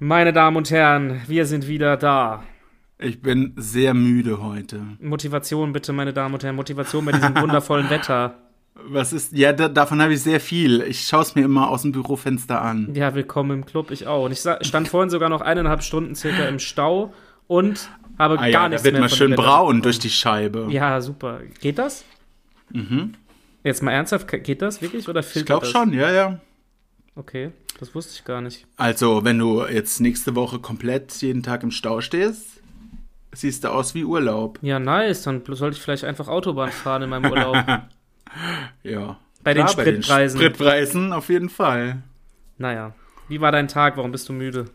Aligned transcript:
Meine 0.00 0.32
Damen 0.32 0.56
und 0.56 0.70
Herren, 0.70 1.20
wir 1.26 1.44
sind 1.46 1.66
wieder 1.66 1.96
da. 1.96 2.44
Ich 2.98 3.20
bin 3.20 3.52
sehr 3.56 3.94
müde 3.94 4.40
heute. 4.42 4.80
Motivation 5.00 5.72
bitte, 5.72 5.92
meine 5.92 6.12
Damen 6.12 6.34
und 6.34 6.42
Herren, 6.44 6.56
Motivation 6.56 7.04
bei 7.04 7.12
diesem 7.12 7.36
wundervollen 7.40 7.90
Wetter. 7.90 8.34
Was 8.74 9.12
ist? 9.12 9.32
Ja, 9.32 9.52
da, 9.52 9.68
davon 9.68 10.00
habe 10.00 10.12
ich 10.14 10.22
sehr 10.22 10.38
viel. 10.38 10.82
Ich 10.82 11.00
schaue 11.00 11.22
es 11.22 11.34
mir 11.34 11.44
immer 11.44 11.68
aus 11.68 11.82
dem 11.82 11.90
Bürofenster 11.92 12.62
an. 12.62 12.94
Ja, 12.94 13.14
willkommen 13.16 13.50
im 13.50 13.66
Club, 13.66 13.90
ich 13.90 14.06
auch. 14.06 14.24
Und 14.24 14.32
ich 14.32 14.38
stand 14.38 14.86
vorhin 14.86 15.10
sogar 15.10 15.28
noch 15.28 15.40
eineinhalb 15.40 15.82
Stunden 15.82 16.14
circa 16.14 16.44
im 16.46 16.60
Stau 16.60 17.12
und 17.48 17.90
habe 18.18 18.34
Ah 18.38 18.42
gar 18.42 18.48
ja, 18.50 18.68
nichts 18.68 18.82
da 18.82 18.84
wird 18.84 18.92
mehr 18.94 19.02
mal 19.02 19.08
von 19.08 19.18
schön 19.18 19.34
braun 19.34 19.82
durch 19.82 19.98
die 19.98 20.10
Scheibe. 20.10 20.68
Ja, 20.70 21.00
super. 21.00 21.40
Geht 21.60 21.78
das? 21.78 22.04
Mhm. 22.70 23.14
Jetzt 23.64 23.82
mal 23.82 23.90
ernsthaft, 23.90 24.28
geht 24.44 24.62
das 24.62 24.80
wirklich 24.80 25.08
oder 25.08 25.20
Ich 25.20 25.26
filtert 25.26 25.46
glaube 25.46 25.62
das? 25.62 25.72
schon, 25.72 25.92
ja, 25.92 26.12
ja. 26.12 26.40
Okay, 27.18 27.50
das 27.80 27.96
wusste 27.96 28.12
ich 28.14 28.24
gar 28.24 28.40
nicht. 28.40 28.64
Also, 28.76 29.24
wenn 29.24 29.38
du 29.40 29.66
jetzt 29.66 30.00
nächste 30.00 30.36
Woche 30.36 30.60
komplett 30.60 31.12
jeden 31.20 31.42
Tag 31.42 31.64
im 31.64 31.72
Stau 31.72 32.00
stehst, 32.00 32.62
siehst 33.32 33.64
du 33.64 33.72
aus 33.72 33.92
wie 33.96 34.04
Urlaub. 34.04 34.60
Ja, 34.62 34.78
nice. 34.78 35.22
Dann 35.22 35.42
sollte 35.44 35.76
ich 35.76 35.82
vielleicht 35.82 36.04
einfach 36.04 36.28
Autobahn 36.28 36.70
fahren 36.70 37.02
in 37.02 37.10
meinem 37.10 37.30
Urlaub. 37.30 37.56
Ja. 38.82 39.18
Bei 39.42 39.54
den 39.54 39.66
Spritpreisen. 39.68 40.38
Spritpreisen 40.38 41.12
auf 41.14 41.30
jeden 41.30 41.48
Fall. 41.48 42.02
naja. 42.58 42.94
Wie 43.26 43.40
war 43.40 43.50
dein 43.52 43.68
Tag? 43.68 43.96
Warum 43.96 44.12
bist 44.12 44.28
du 44.28 44.34
müde? 44.34 44.66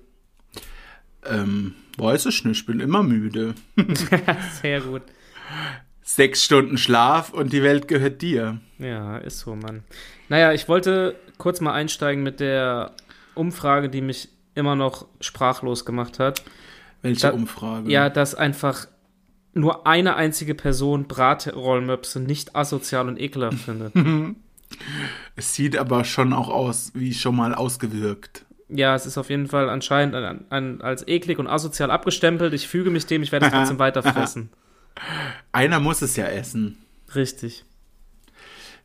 Ähm, 1.24 1.76
weiß 1.98 2.26
ich 2.26 2.44
nicht, 2.46 2.62
ich 2.62 2.66
bin 2.66 2.80
immer 2.80 3.04
müde. 3.04 3.54
Sehr 4.62 4.82
gut. 4.82 5.04
Sechs 6.02 6.44
Stunden 6.44 6.78
Schlaf 6.80 7.32
und 7.32 7.54
die 7.54 7.62
Welt 7.64 7.88
gehört 7.88 8.24
dir. 8.24 8.60
Ja, 8.80 9.18
ist 9.18 9.40
so, 9.40 9.56
Mann. 9.56 9.84
Naja, 10.30 10.52
ich 10.52 10.68
wollte 10.68 11.16
kurz 11.44 11.60
mal 11.62 11.74
einsteigen 11.74 12.24
mit 12.24 12.40
der 12.40 12.92
Umfrage, 13.36 13.90
die 13.90 14.02
mich 14.02 14.30
immer 14.56 14.76
noch 14.76 15.08
sprachlos 15.20 15.84
gemacht 15.86 16.20
hat. 16.20 16.42
Welche 17.02 17.28
Da- 17.28 17.34
Umfrage? 17.34 17.92
Ja, 17.92 18.10
dass 18.10 18.34
einfach 18.34 18.88
nur 19.54 19.86
eine 19.86 20.16
einzige 20.16 20.56
Person 20.56 21.06
Bratrollmöpse 21.08 22.20
nicht 22.22 22.56
asozial 22.56 23.08
und 23.10 23.20
ekelhaft 23.20 23.60
findet. 23.66 23.94
Es 25.36 25.54
sieht 25.54 25.78
aber 25.78 26.06
schon 26.06 26.32
auch 26.34 26.50
aus, 26.50 26.92
wie 26.96 27.14
schon 27.14 27.36
mal 27.36 27.54
ausgewirkt. 27.54 28.46
ja, 28.70 28.96
es 28.96 29.06
ist 29.06 29.18
auf 29.18 29.30
jeden 29.30 29.48
Fall 29.48 29.70
anscheinend 29.70 30.16
an, 30.16 30.46
an, 30.50 30.82
als 30.82 31.08
eklig 31.08 31.38
und 31.40 31.48
asozial 31.48 31.92
abgestempelt. 31.92 32.54
Ich 32.54 32.68
füge 32.68 32.90
mich 32.90 33.06
dem, 33.06 33.22
ich 33.22 33.32
werde 33.32 33.48
es 33.48 33.52
trotzdem 33.52 33.80
weiterfressen. 33.86 34.50
Einer 35.52 35.80
muss 35.80 36.02
es 36.02 36.16
ja 36.16 36.26
essen. 36.26 36.78
Richtig. 37.14 37.66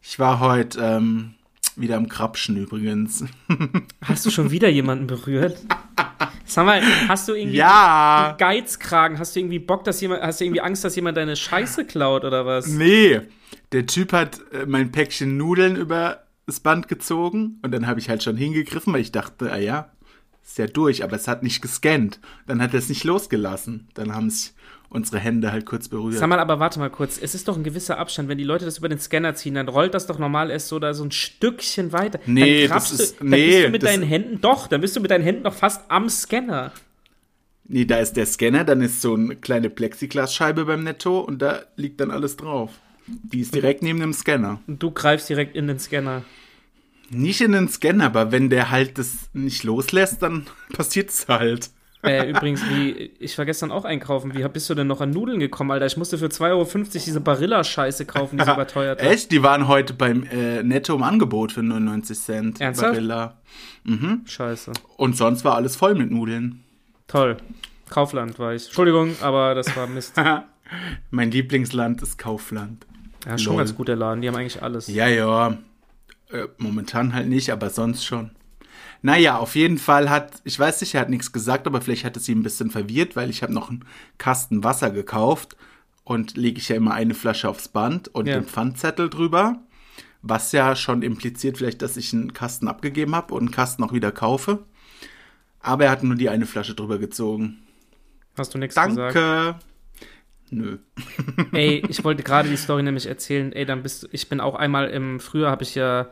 Ich 0.03 0.19
war 0.19 0.41
heute 0.41 0.81
ähm, 0.81 1.35
wieder 1.81 1.97
am 1.97 2.09
Krapschen 2.09 2.57
übrigens. 2.57 3.25
Hast 4.05 4.27
du 4.27 4.31
schon 4.31 4.51
wieder 4.51 4.69
jemanden 4.69 5.07
berührt? 5.07 5.59
Sag 6.45 6.65
mal, 6.65 6.81
hast 7.09 7.29
du 7.29 7.35
irgendwie 7.35 7.59
Ja! 7.59 8.35
Geizkragen? 8.39 9.19
Hast 9.19 9.37
du 9.37 9.41
irgendwie 9.41 9.59
Bock, 9.59 9.85
dass 9.85 10.01
jemand, 10.01 10.23
hast 10.23 10.41
du 10.41 10.45
irgendwie 10.45 10.63
Angst, 10.63 10.83
dass 10.83 10.97
jemand 10.97 11.17
deine 11.19 11.37
Scheiße 11.37 11.85
klaut 11.85 12.25
oder 12.25 12.47
was? 12.47 12.67
Nee, 12.69 13.21
der 13.73 13.85
Typ 13.87 14.13
hat 14.15 14.41
äh, 14.53 14.65
mein 14.67 14.91
Päckchen 14.91 15.37
Nudeln 15.37 15.77
über 15.77 16.25
das 16.47 16.61
Band 16.61 16.89
gezogen 16.89 17.59
und 17.63 17.73
dann 17.73 17.87
habe 17.87 18.01
ich 18.01 18.09
halt 18.09 18.23
schon 18.23 18.39
hingegriffen, 18.39 18.95
weil 18.95 19.03
ich 19.03 19.13
dachte, 19.13 19.53
ah 19.53 19.59
ja, 19.59 19.91
ist 20.43 20.57
ja 20.57 20.67
durch, 20.67 21.05
aber 21.05 21.17
es 21.17 21.29
hat 21.29 21.43
nicht 21.43 21.61
gescannt. 21.61 22.19
Dann 22.47 22.63
hat 22.63 22.73
er 22.73 22.79
es 22.79 22.89
nicht 22.89 23.05
losgelassen. 23.05 23.89
Dann 23.93 24.15
haben 24.15 24.31
sich 24.31 24.55
unsere 24.91 25.19
Hände 25.19 25.53
halt 25.53 25.67
kurz 25.67 25.89
berührt. 25.89 26.19
Sag 26.19 26.29
mal, 26.29 26.39
aber 26.39 26.61
warte 26.61 26.79
mal 26.79 26.91
kurz. 26.91 27.19
Es 27.21 27.35
ist 27.35 27.47
doch 27.49 27.57
ein 27.57 27.65
gewisser 27.65 27.99
Abstand. 27.99 28.29
Wenn 28.29 28.39
die 28.39 28.45
Leute 28.45 28.65
das 28.65 28.79
über 28.79 28.89
den 28.89 28.99
Scanner 28.99 29.35
ziehen, 29.35 29.55
dann 29.55 29.69
rollt 29.69 29.95
das 29.95 30.07
doch 30.07 30.19
normal 30.19 30.51
erst 30.51 30.69
so 30.69 30.79
da 30.79 30.95
so 30.95 31.05
ein 31.05 31.11
Stückchen 31.11 31.93
weiter. 31.93 32.19
Nee, 32.27 32.67
dann 32.67 32.77
das 32.79 32.97
du, 32.97 33.03
ist- 33.03 33.21
dann 33.21 33.29
nee, 33.29 33.47
bist 33.51 33.65
du 33.67 33.71
mit 33.71 33.83
deinen 33.83 34.03
Händen, 34.03 34.41
doch, 34.41 34.67
dann 34.67 34.81
bist 34.81 34.97
du 34.97 35.01
mit 35.01 35.11
deinen 35.11 35.25
Händen 35.25 35.43
noch 35.43 35.55
fast 35.55 35.83
am 35.91 36.09
Scanner. 36.09 36.73
Nee, 37.71 37.85
da 37.85 37.99
ist 37.99 38.15
der 38.17 38.25
Scanner, 38.25 38.65
dann 38.65 38.81
ist 38.81 39.03
so 39.03 39.15
eine 39.15 39.37
kleine 39.37 39.69
Plexiglasscheibe 39.69 40.65
beim 40.65 40.85
Netto 40.85 41.21
und 41.21 41.43
da 41.43 41.63
liegt 41.77 42.01
dann 42.01 42.11
alles 42.11 42.37
drauf. 42.39 42.71
Die 43.07 43.41
ist 43.41 43.55
direkt 43.55 43.83
neben 43.83 44.01
dem 44.01 44.13
Scanner. 44.15 44.61
Und 44.67 44.83
du 44.83 44.91
greifst 44.91 45.29
direkt 45.29 45.55
in 45.55 45.67
den 45.67 45.79
Scanner. 45.79 46.25
Nicht 47.11 47.41
in 47.43 47.53
den 47.53 47.69
Scanner, 47.69 48.05
aber 48.07 48.33
wenn 48.33 48.49
der 48.51 48.71
halt 48.71 48.99
das 48.99 49.29
nicht 49.35 49.65
loslässt, 49.65 50.23
dann 50.23 50.47
passiert 50.73 51.11
es 51.11 51.29
halt. 51.29 51.71
Äh, 52.05 52.31
übrigens, 52.31 52.63
wie, 52.71 53.11
ich 53.19 53.37
war 53.39 53.45
gestern 53.45 53.73
auch 53.73 53.85
einkaufen. 53.85 54.35
Wie 54.35 54.47
bist 54.49 54.71
du 54.71 54.75
denn 54.75 54.87
noch 54.87 55.01
an 55.01 55.11
Nudeln 55.11 55.41
gekommen, 55.41 55.73
Alter? 55.73 55.87
Ich 55.87 55.97
musste 55.97 56.17
für 56.17 56.27
2,50 56.27 56.51
Euro 56.51 56.65
diese 56.95 57.21
Barilla-Scheiße 57.21 58.05
kaufen, 58.07 58.39
die 58.39 58.45
so 58.45 58.53
überteuert 58.55 59.03
war. 59.03 59.11
Echt? 59.11 59.33
Die 59.33 59.43
waren 59.43 59.67
heute 59.67 59.95
beim 59.95 60.23
äh, 60.25 60.63
Netto 60.63 60.95
im 60.95 61.03
Angebot 61.03 61.53
für 61.53 61.63
99 61.63 62.19
Cent. 62.19 62.61
Ernsthaft? 62.61 62.93
Barilla. 62.93 63.39
Scheiße. 64.27 64.73
Und 64.97 65.17
sonst 65.17 65.45
war 65.45 65.57
alles 65.57 65.75
voll 65.77 65.95
mit 65.95 66.11
Nudeln. 66.11 66.63
Toll. 67.09 67.39
Kaufland 67.89 68.39
war 68.39 68.55
ich. 68.55 68.67
Entschuldigung, 68.67 69.17
aber 69.21 69.55
das 69.55 69.75
war 69.77 69.87
Mist. 69.87 70.15
mein 71.11 71.31
Lieblingsland 71.31 72.03
ist 72.03 72.19
Kaufland. 72.19 72.87
Ja, 73.27 73.39
schon 73.39 73.55
Lol. 73.55 73.63
ganz 73.63 73.75
gut 73.75 73.89
der 73.89 73.97
Laden. 73.97 74.21
Die 74.21 74.29
haben 74.29 74.37
eigentlich 74.37 74.63
alles. 74.63 74.89
Ja, 74.89 75.09
ja. 75.09 75.59
Äh, 76.31 76.47
momentan 76.59 77.15
halt 77.15 77.29
nicht, 77.29 77.51
aber 77.51 77.71
sonst 77.71 78.05
schon. 78.05 78.31
Naja, 79.03 79.39
auf 79.39 79.55
jeden 79.55 79.79
Fall 79.79 80.11
hat, 80.11 80.41
ich 80.45 80.59
weiß 80.59 80.81
nicht, 80.81 80.95
er 80.95 81.03
hat 81.03 81.11
nichts 81.11 81.33
gesagt, 81.33 81.67
aber 81.67 81.81
vielleicht 81.81 82.05
hat 82.05 82.17
es 82.17 82.29
ihn 82.29 82.41
ein 82.41 82.43
bisschen 82.43 82.71
verwirrt, 82.71 83.15
weil 83.17 83.31
ich 83.31 83.43
habe 83.43 83.53
noch 83.55 83.71
einen 83.71 83.85
Kasten 84.19 84.65
Wasser 84.65 84.91
gekauft 84.91 85.57
und 86.05 86.37
lege 86.37 86.59
ich 86.59 86.69
ja 86.69 86.77
immer 86.77 86.95
eine 86.95 87.15
Flasche 87.15 87.49
aufs 87.49 87.69
Band 87.69 88.09
und 88.09 88.27
Ja. 88.27 88.35
den 88.35 88.45
Pfandzettel 88.45 89.09
drüber, 89.09 89.61
was 90.23 90.51
ja 90.53 90.75
schon 90.75 91.03
impliziert 91.03 91.59
vielleicht, 91.59 91.81
dass 91.83 91.97
ich 91.97 92.13
einen 92.13 92.33
Kasten 92.33 92.67
abgegeben 92.67 93.15
habe 93.15 93.35
und 93.35 93.41
einen 93.43 93.51
Kasten 93.53 93.85
auch 93.85 93.93
wieder 93.93 94.11
kaufe. 94.11 94.65
Aber 95.61 95.85
er 95.85 95.91
hat 95.91 96.03
nur 96.03 96.17
die 96.17 96.29
eine 96.29 96.47
Flasche 96.47 96.75
drüber 96.75 96.99
gezogen. 96.99 97.59
Hast 98.37 98.55
du 98.55 98.59
nichts 98.59 98.75
gesagt? 98.75 98.99
Danke. 98.99 99.57
Nö. 100.51 100.79
Ey, 101.53 101.85
ich 101.89 102.05
wollte 102.05 102.23
gerade 102.23 102.49
die 102.49 102.57
Story 102.57 102.83
nämlich 102.83 103.07
erzählen. 103.07 103.53
Ey, 103.53 103.67
dann 103.67 103.83
bist 103.83 104.05
du, 104.05 104.09
ich 104.13 104.29
bin 104.29 104.41
auch 104.41 104.55
einmal 104.55 104.89
im 104.89 105.21
Frühjahr 105.21 105.51
habe 105.51 105.63
ich 105.63 105.75
ja, 105.75 106.09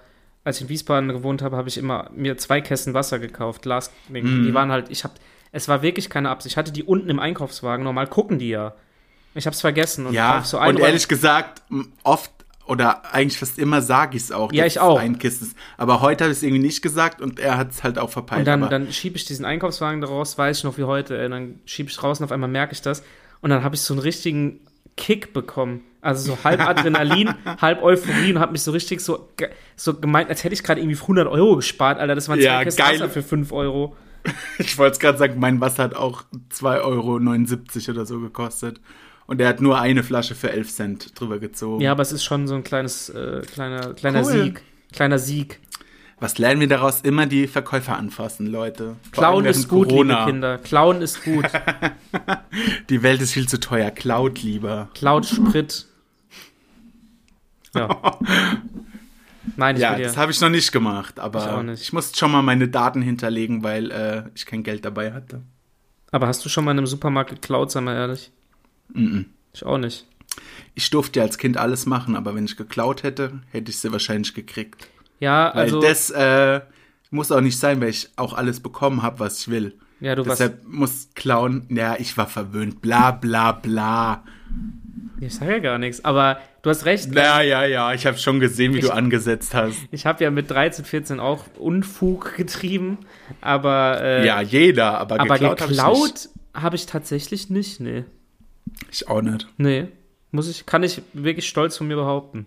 als 0.47 0.57
ich 0.59 0.63
in 0.63 0.69
Wiesbaden 0.69 1.09
gewohnt 1.09 1.43
habe, 1.43 1.57
habe 1.57 1.69
ich 1.69 1.77
immer 1.77 2.09
mir 2.15 2.39
zwei 2.39 2.61
Kästen 2.61 2.95
Wasser 2.95 3.19
gekauft, 3.19 3.63
Glas. 3.63 3.91
Die 4.09 4.55
waren 4.55 4.71
halt, 4.71 4.91
ich 4.91 5.03
habe, 5.05 5.15
es 5.53 5.67
war 5.69 5.83
wirklich 5.83 6.09
keine 6.09 6.31
Absicht. 6.31 6.53
Ich 6.55 6.57
hatte 6.57 6.71
die 6.73 6.85
unten 6.85 7.11
im 7.11 7.19
Einkaufswagen. 7.19 7.85
Normal 7.85 8.07
gucken 8.07 8.39
die 8.39 8.51
ja. 8.51 8.75
Ich 9.35 9.45
habe 9.47 9.55
es 9.55 9.61
vergessen 9.61 10.07
und 10.07 10.15
Ja, 10.15 10.43
so 10.45 10.59
und 10.59 10.63
einräum- 10.65 10.81
ehrlich 10.87 11.09
gesagt, 11.09 11.63
oft 12.05 12.31
oder 12.67 13.13
eigentlich 13.13 13.39
fast 13.39 13.59
immer 13.59 13.83
sage 13.83 14.17
ich 14.17 14.23
es 14.25 14.33
auch. 14.33 14.53
Ja, 14.53 14.67
ich 14.67 14.79
auch. 14.81 14.99
Ein 14.99 15.19
Kissen. 15.19 15.53
Aber 15.77 16.01
heute 16.01 16.25
habe 16.25 16.33
ich 16.33 16.39
es 16.39 16.43
irgendwie 16.43 16.63
nicht 16.63 16.81
gesagt 16.81 17.21
und 17.21 17.39
er 17.41 17.59
hat 17.59 17.71
es 17.73 17.83
halt 17.85 17.99
auch 17.99 18.11
verpeilt. 18.11 18.41
Und 18.41 18.47
dann, 18.47 18.71
dann 18.71 18.93
schiebe 18.93 19.17
ich 19.17 19.25
diesen 19.25 19.45
Einkaufswagen 19.45 20.01
daraus, 20.01 20.39
weiß 20.39 20.59
ich 20.59 20.65
noch 20.65 20.79
wie 20.79 20.85
heute, 20.85 21.19
ey, 21.21 21.29
dann 21.29 21.61
schiebe 21.65 21.91
ich 21.91 22.03
raus 22.03 22.19
und 22.21 22.25
auf 22.25 22.33
einmal 22.33 22.49
merke 22.49 22.73
ich 22.73 22.83
das. 22.83 23.03
Und 23.41 23.51
dann 23.51 23.63
habe 23.63 23.75
ich 23.75 23.83
so 23.83 23.95
einen 23.95 24.01
richtigen 24.01 24.61
Kick 24.97 25.33
bekommen. 25.33 25.83
Also 26.07 26.35
so 26.35 26.45
halb 26.45 26.61
Adrenalin, 26.61 27.35
halb 27.61 27.83
Euphorie 27.83 28.33
und 28.33 28.39
habe 28.39 28.53
mich 28.53 28.63
so 28.63 28.71
richtig 28.71 29.01
so, 29.01 29.29
so 29.77 29.95
gemeint, 29.95 30.29
als 30.31 30.45
hätte 30.45 30.55
ich 30.55 30.63
gerade 30.63 30.81
irgendwie 30.81 31.01
100 31.01 31.27
Euro 31.27 31.57
gespart, 31.57 31.99
Alter. 31.99 32.15
Das 32.15 32.29
waren 32.29 32.39
zwei 32.39 32.45
Ja, 32.45 32.63
Kästen 32.65 32.85
geil. 32.85 32.95
Wasser 33.01 33.11
für 33.11 33.23
5 33.23 33.53
Euro. 33.53 33.97
ich 34.59 34.77
wollte 34.79 34.93
es 34.95 34.99
gerade 35.01 35.19
sagen, 35.19 35.39
mein 35.39 35.61
Wasser 35.61 35.85
hat 35.85 35.95
auch 35.95 36.25
2,79 36.53 36.81
Euro 37.89 37.91
oder 37.93 38.07
so 38.07 38.21
gekostet. 38.21 38.81
Und 39.27 39.41
er 39.41 39.49
hat 39.49 39.61
nur 39.61 39.81
eine 39.81 40.05
Flasche 40.05 40.35
für 40.37 40.51
11 40.53 40.71
Cent 40.73 41.21
drüber 41.21 41.39
gezogen. 41.39 41.81
Ja, 41.83 41.93
aber 41.93 42.03
es 42.03 42.13
ist 42.13 42.25
schon 42.25 42.47
so 42.47 42.55
ein 42.55 42.63
kleines, 42.63 43.09
äh, 43.09 43.43
kleiner, 43.53 43.95
kleiner 43.95 44.23
Cool. 44.23 44.45
Sieg. 44.45 44.63
Kleiner 44.93 45.19
Sieg. 45.19 45.61
Was 46.19 46.39
lernen 46.39 46.61
wir 46.61 46.69
daraus? 46.69 47.03
Immer 47.03 47.27
die 47.27 47.47
Verkäufer 47.47 47.97
anfassen, 47.97 48.47
Leute. 48.47 48.97
Vor 49.13 49.13
Klauen 49.13 49.45
ist 49.45 49.69
gut, 49.69 49.89
Corona. 49.89 50.21
liebe 50.21 50.31
Kinder. 50.31 50.59
Klauen 50.59 51.03
ist 51.03 51.23
gut. 51.25 51.45
Die 52.89 53.03
Welt 53.03 53.21
ist 53.21 53.33
viel 53.33 53.47
zu 53.47 53.61
teuer. 53.61 53.91
Klaut 53.91 54.43
lieber. 54.43 54.89
Klaut 54.95 55.27
Sprit. 55.27 55.87
Ja. 57.77 58.19
Nein, 59.57 59.77
ich 59.77 59.83
Ja, 59.83 59.97
das 59.97 60.17
habe 60.17 60.33
ich 60.33 60.41
noch 60.41 60.49
nicht 60.51 60.73
gemacht, 60.73 61.21
aber 61.21 61.39
Ich 61.41 61.47
auch 61.47 61.61
ich, 61.61 61.67
nicht. 61.67 61.93
musste 61.93 62.19
schon 62.19 62.33
mal 62.33 62.43
meine 62.43 62.69
Daten 62.69 63.01
hinterlegen, 63.01 63.63
weil 63.63 63.91
äh, 63.91 64.25
ich 64.35 64.45
kein 64.45 64.63
Geld 64.63 64.85
dabei 64.85 65.13
hatte. 65.13 65.43
Aber 66.11 66.27
hast 66.27 66.45
du 66.45 66.49
schon 66.49 66.65
mal 66.65 66.73
in 66.73 66.79
einem 66.79 66.87
Supermarkt 66.87 67.31
geklaut, 67.31 67.71
sei 67.71 67.81
mal 67.81 67.95
ehrlich? 67.95 68.31
Mhm. 68.93 69.27
Ich 69.53 69.65
auch 69.65 69.79
nicht. 69.79 70.07
Ich 70.75 70.91
durfte 70.91 71.21
ja 71.21 71.25
als 71.25 71.39
Kind 71.39 71.57
alles 71.57 71.87
machen, 71.87 72.17
aber 72.17 72.35
wenn 72.35 72.45
ich 72.45 72.57
geklaut 72.57 73.03
hätte, 73.03 73.41
hätte 73.53 73.71
ich 73.71 73.79
sie 73.79 73.93
wahrscheinlich 73.93 74.35
gekriegt. 74.35 74.89
Ja, 75.21 75.53
Weil 75.55 75.63
also. 75.63 75.81
das 75.81 76.11
äh, 76.11 76.61
muss 77.11 77.33
auch 77.33 77.41
nicht 77.41 77.59
sein, 77.59 77.81
weil 77.81 77.89
ich 77.91 78.11
auch 78.17 78.35
alles 78.35 78.61
bekommen 78.61 79.03
habe, 79.03 79.21
was 79.21 79.41
ich 79.41 79.49
will. 79.49 79.75
ja, 80.01 80.15
du 80.15 80.27
warst. 80.27 80.41
Deshalb 80.41 80.67
muss 80.67 81.09
klauen, 81.15 81.67
ja, 81.71 81.97
ich 81.99 82.17
war 82.19 82.27
verwöhnt, 82.27 82.83
bla 82.83 83.13
bla 83.13 83.53
bla. 83.53 84.25
Ich 85.21 85.35
sage 85.37 85.53
ja 85.53 85.59
gar 85.61 85.79
nichts, 85.79 86.05
aber 86.05 86.39
du 86.67 86.71
hast 86.71 86.85
recht. 86.85 87.15
Ja, 87.15 87.41
ja, 87.43 87.65
ja, 87.65 87.95
ich 87.95 88.05
habe 88.07 88.19
schon 88.19 88.41
gesehen, 88.41 88.75
wie 88.75 88.79
Ich- 88.79 88.85
du 88.87 88.93
angesetzt 88.93 89.55
hast. 89.55 89.79
Ich 89.93 90.05
habe 90.05 90.25
ja 90.25 90.31
mit 90.33 90.51
13, 90.51 90.85
14 90.85 91.21
auch 91.21 91.45
Unfug 91.59 92.35
getrieben, 92.37 92.99
aber. 93.41 94.01
Äh, 94.03 94.27
Ja, 94.27 94.41
jeder, 94.41 94.99
aber, 94.99 95.21
aber 95.21 95.35
geklaut, 95.35 95.61
habe 95.61 95.73
ich 95.73 95.79
geklaut 95.79 96.29
habe 96.55 96.75
ich 96.77 96.87
tatsächlich 96.87 97.51
nicht, 97.51 97.81
nee. 97.81 98.05
Ich 98.91 99.09
auch 99.09 99.23
nicht. 99.23 99.47
Nee. 99.59 99.89
Muss 100.33 100.49
ich, 100.49 100.67
kann 100.67 100.83
ich 100.83 101.03
wirklich 101.13 101.47
stolz 101.47 101.77
von 101.77 101.87
mir 101.87 101.97
behaupten. 101.97 102.47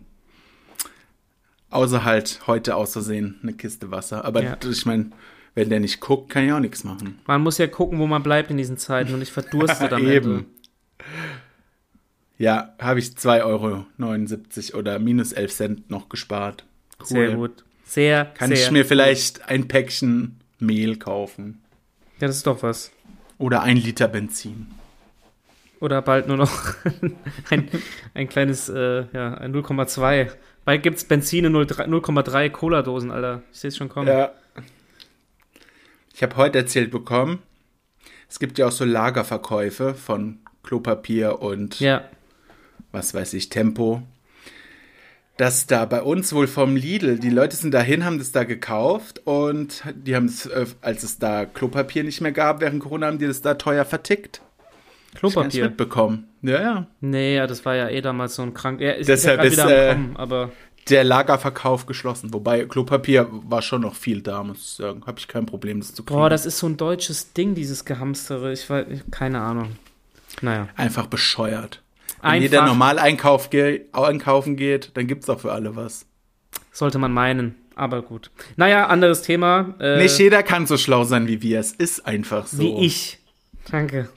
Außer 1.69 2.03
halt 2.03 2.41
heute 2.47 2.75
auszusehen, 2.75 3.39
eine 3.43 3.53
Kiste 3.53 3.91
Wasser. 3.91 4.25
Aber 4.25 4.43
Ja. 4.43 4.57
ich 4.69 4.85
meine, 4.85 5.11
Wenn 5.55 5.69
der 5.69 5.79
nicht 5.79 5.99
guckt, 5.99 6.29
kann 6.29 6.45
ich 6.45 6.53
auch 6.53 6.59
nichts 6.59 6.83
machen. 6.83 7.19
Man 7.25 7.41
muss 7.41 7.57
ja 7.57 7.65
gucken, 7.67 7.97
wo 7.99 8.05
man 8.07 8.21
bleibt 8.23 8.51
in 8.51 8.55
diesen 8.57 8.77
Zeiten 8.77 9.13
und 9.15 9.21
ich 9.21 9.31
verdurste 9.31 9.91
am 9.91 10.07
Eben. 10.07 10.31
Ende. 10.31 10.45
Ja, 12.39 12.73
habe 12.79 12.99
ich 12.99 13.07
2,79 13.07 13.43
Euro 14.73 14.79
oder 14.79 14.97
minus 14.97 15.33
11 15.33 15.53
Cent 15.53 15.89
noch 15.91 16.07
gespart. 16.09 16.63
Cool. 17.01 17.07
Sehr 17.07 17.35
gut. 17.35 17.63
Sehr, 17.83 18.25
Kann 18.25 18.49
sehr. 18.49 18.57
ich 18.65 18.71
mir 18.71 18.85
vielleicht 18.85 19.49
ein 19.49 19.67
Päckchen 19.67 20.39
Mehl 20.57 20.95
kaufen. 20.97 21.61
Ja, 22.19 22.27
das 22.27 22.37
ist 22.37 22.47
doch 22.47 22.63
was. 22.63 22.91
Oder 23.37 23.61
ein 23.63 23.77
Liter 23.77 24.07
Benzin. 24.07 24.67
Oder 25.81 26.01
bald 26.01 26.27
nur 26.27 26.37
noch 26.37 26.75
ein, 27.49 27.69
ein 28.13 28.29
kleines, 28.29 28.69
äh, 28.69 29.05
ja, 29.13 29.33
ein 29.35 29.53
0,2. 29.53 30.29
Bald 30.65 30.83
gibt's 30.83 31.03
Benzin 31.03 31.45
in 31.45 31.53
0,3 31.55 31.87
0,3 31.87 32.49
Cola-Dosen, 32.49 33.11
Alter. 33.11 33.43
Ich 33.51 33.59
sehe 33.59 33.69
es 33.69 33.77
schon 33.77 33.89
kommen. 33.89 34.07
Ja. 34.07 34.31
Ich 36.13 36.23
habe 36.23 36.35
heute 36.37 36.57
erzählt 36.59 36.91
bekommen, 36.91 37.39
es 38.29 38.39
gibt 38.39 38.57
ja 38.57 38.67
auch 38.67 38.71
so 38.71 38.85
Lagerverkäufe 38.85 39.93
von 39.93 40.39
Klopapier 40.63 41.41
und 41.41 41.79
Ja. 41.79 42.03
Was 42.91 43.13
weiß 43.13 43.33
ich, 43.33 43.49
Tempo. 43.49 44.01
Dass 45.37 45.67
da 45.67 45.85
bei 45.85 46.01
uns 46.01 46.33
wohl 46.33 46.47
vom 46.47 46.75
Lidl, 46.75 47.17
die 47.17 47.29
Leute 47.29 47.55
sind 47.55 47.73
dahin, 47.73 48.03
haben 48.03 48.17
das 48.17 48.33
da 48.33 48.43
gekauft 48.43 49.21
und 49.23 49.83
die 49.95 50.13
haben 50.15 50.25
es, 50.25 50.45
äh, 50.47 50.65
als 50.81 51.03
es 51.03 51.17
da 51.17 51.45
Klopapier 51.45 52.03
nicht 52.03 52.19
mehr 52.19 52.33
gab 52.33 52.59
während 52.59 52.81
Corona, 52.81 53.07
haben 53.07 53.19
die 53.19 53.27
das 53.27 53.41
da 53.41 53.53
teuer 53.53 53.85
vertickt. 53.85 54.41
Ich 55.13 55.19
Klopapier. 55.19 55.65
mitbekommen. 55.65 56.27
Ja, 56.41 56.61
ja. 56.61 56.87
Nee, 57.01 57.35
ja, 57.37 57.47
das 57.47 57.65
war 57.65 57.75
ja 57.75 57.89
eh 57.89 58.01
damals 58.01 58.35
so 58.35 58.41
ein 58.41 58.53
krank. 58.53 58.81
Ja, 58.81 58.91
ist 58.91 59.07
Deshalb 59.07 59.43
ist, 59.43 59.53
wieder 59.53 59.89
äh, 59.89 59.93
Kommen, 59.93 60.17
aber 60.17 60.51
Der 60.89 61.03
Lagerverkauf 61.03 61.85
geschlossen. 61.85 62.33
Wobei 62.33 62.65
Klopapier 62.65 63.27
war 63.31 63.61
schon 63.61 63.81
noch 63.81 63.95
viel 63.95 64.21
da, 64.21 64.43
muss 64.43 64.57
ich 64.57 64.69
sagen. 64.75 65.03
Habe 65.05 65.19
ich 65.19 65.27
kein 65.27 65.45
Problem, 65.45 65.79
das 65.79 65.93
zu 65.95 66.03
kriegen. 66.03 66.19
boah, 66.19 66.29
das 66.29 66.45
ist 66.45 66.59
so 66.59 66.67
ein 66.67 66.77
deutsches 66.77 67.33
Ding, 67.33 67.55
dieses 67.55 67.85
Gehamstere. 67.85 68.51
Ich 68.51 68.69
weiß, 68.69 68.85
keine 69.09 69.39
Ahnung. 69.41 69.77
Naja. 70.41 70.67
Einfach 70.75 71.07
bescheuert. 71.07 71.81
Wenn 72.21 72.41
jeder 72.41 72.65
normal 72.65 72.99
einkaufen 72.99 74.55
geht, 74.55 74.91
dann 74.95 75.07
gibt's 75.07 75.29
auch 75.29 75.39
für 75.39 75.51
alle 75.51 75.75
was. 75.75 76.05
sollte 76.71 76.99
man 76.99 77.11
meinen, 77.11 77.55
aber 77.75 78.01
gut. 78.01 78.31
Naja, 78.55 78.87
anderes 78.87 79.21
Thema. 79.21 79.75
Äh, 79.79 79.97
Nicht 80.03 80.17
jeder 80.19 80.43
kann 80.43 80.65
so 80.67 80.77
schlau 80.77 81.03
sein 81.03 81.27
wie 81.27 81.41
wir. 81.41 81.59
Es 81.59 81.71
ist 81.71 82.05
einfach 82.05 82.47
so. 82.47 82.59
Wie 82.59 82.85
ich. 82.85 83.19
Danke. 83.71 84.09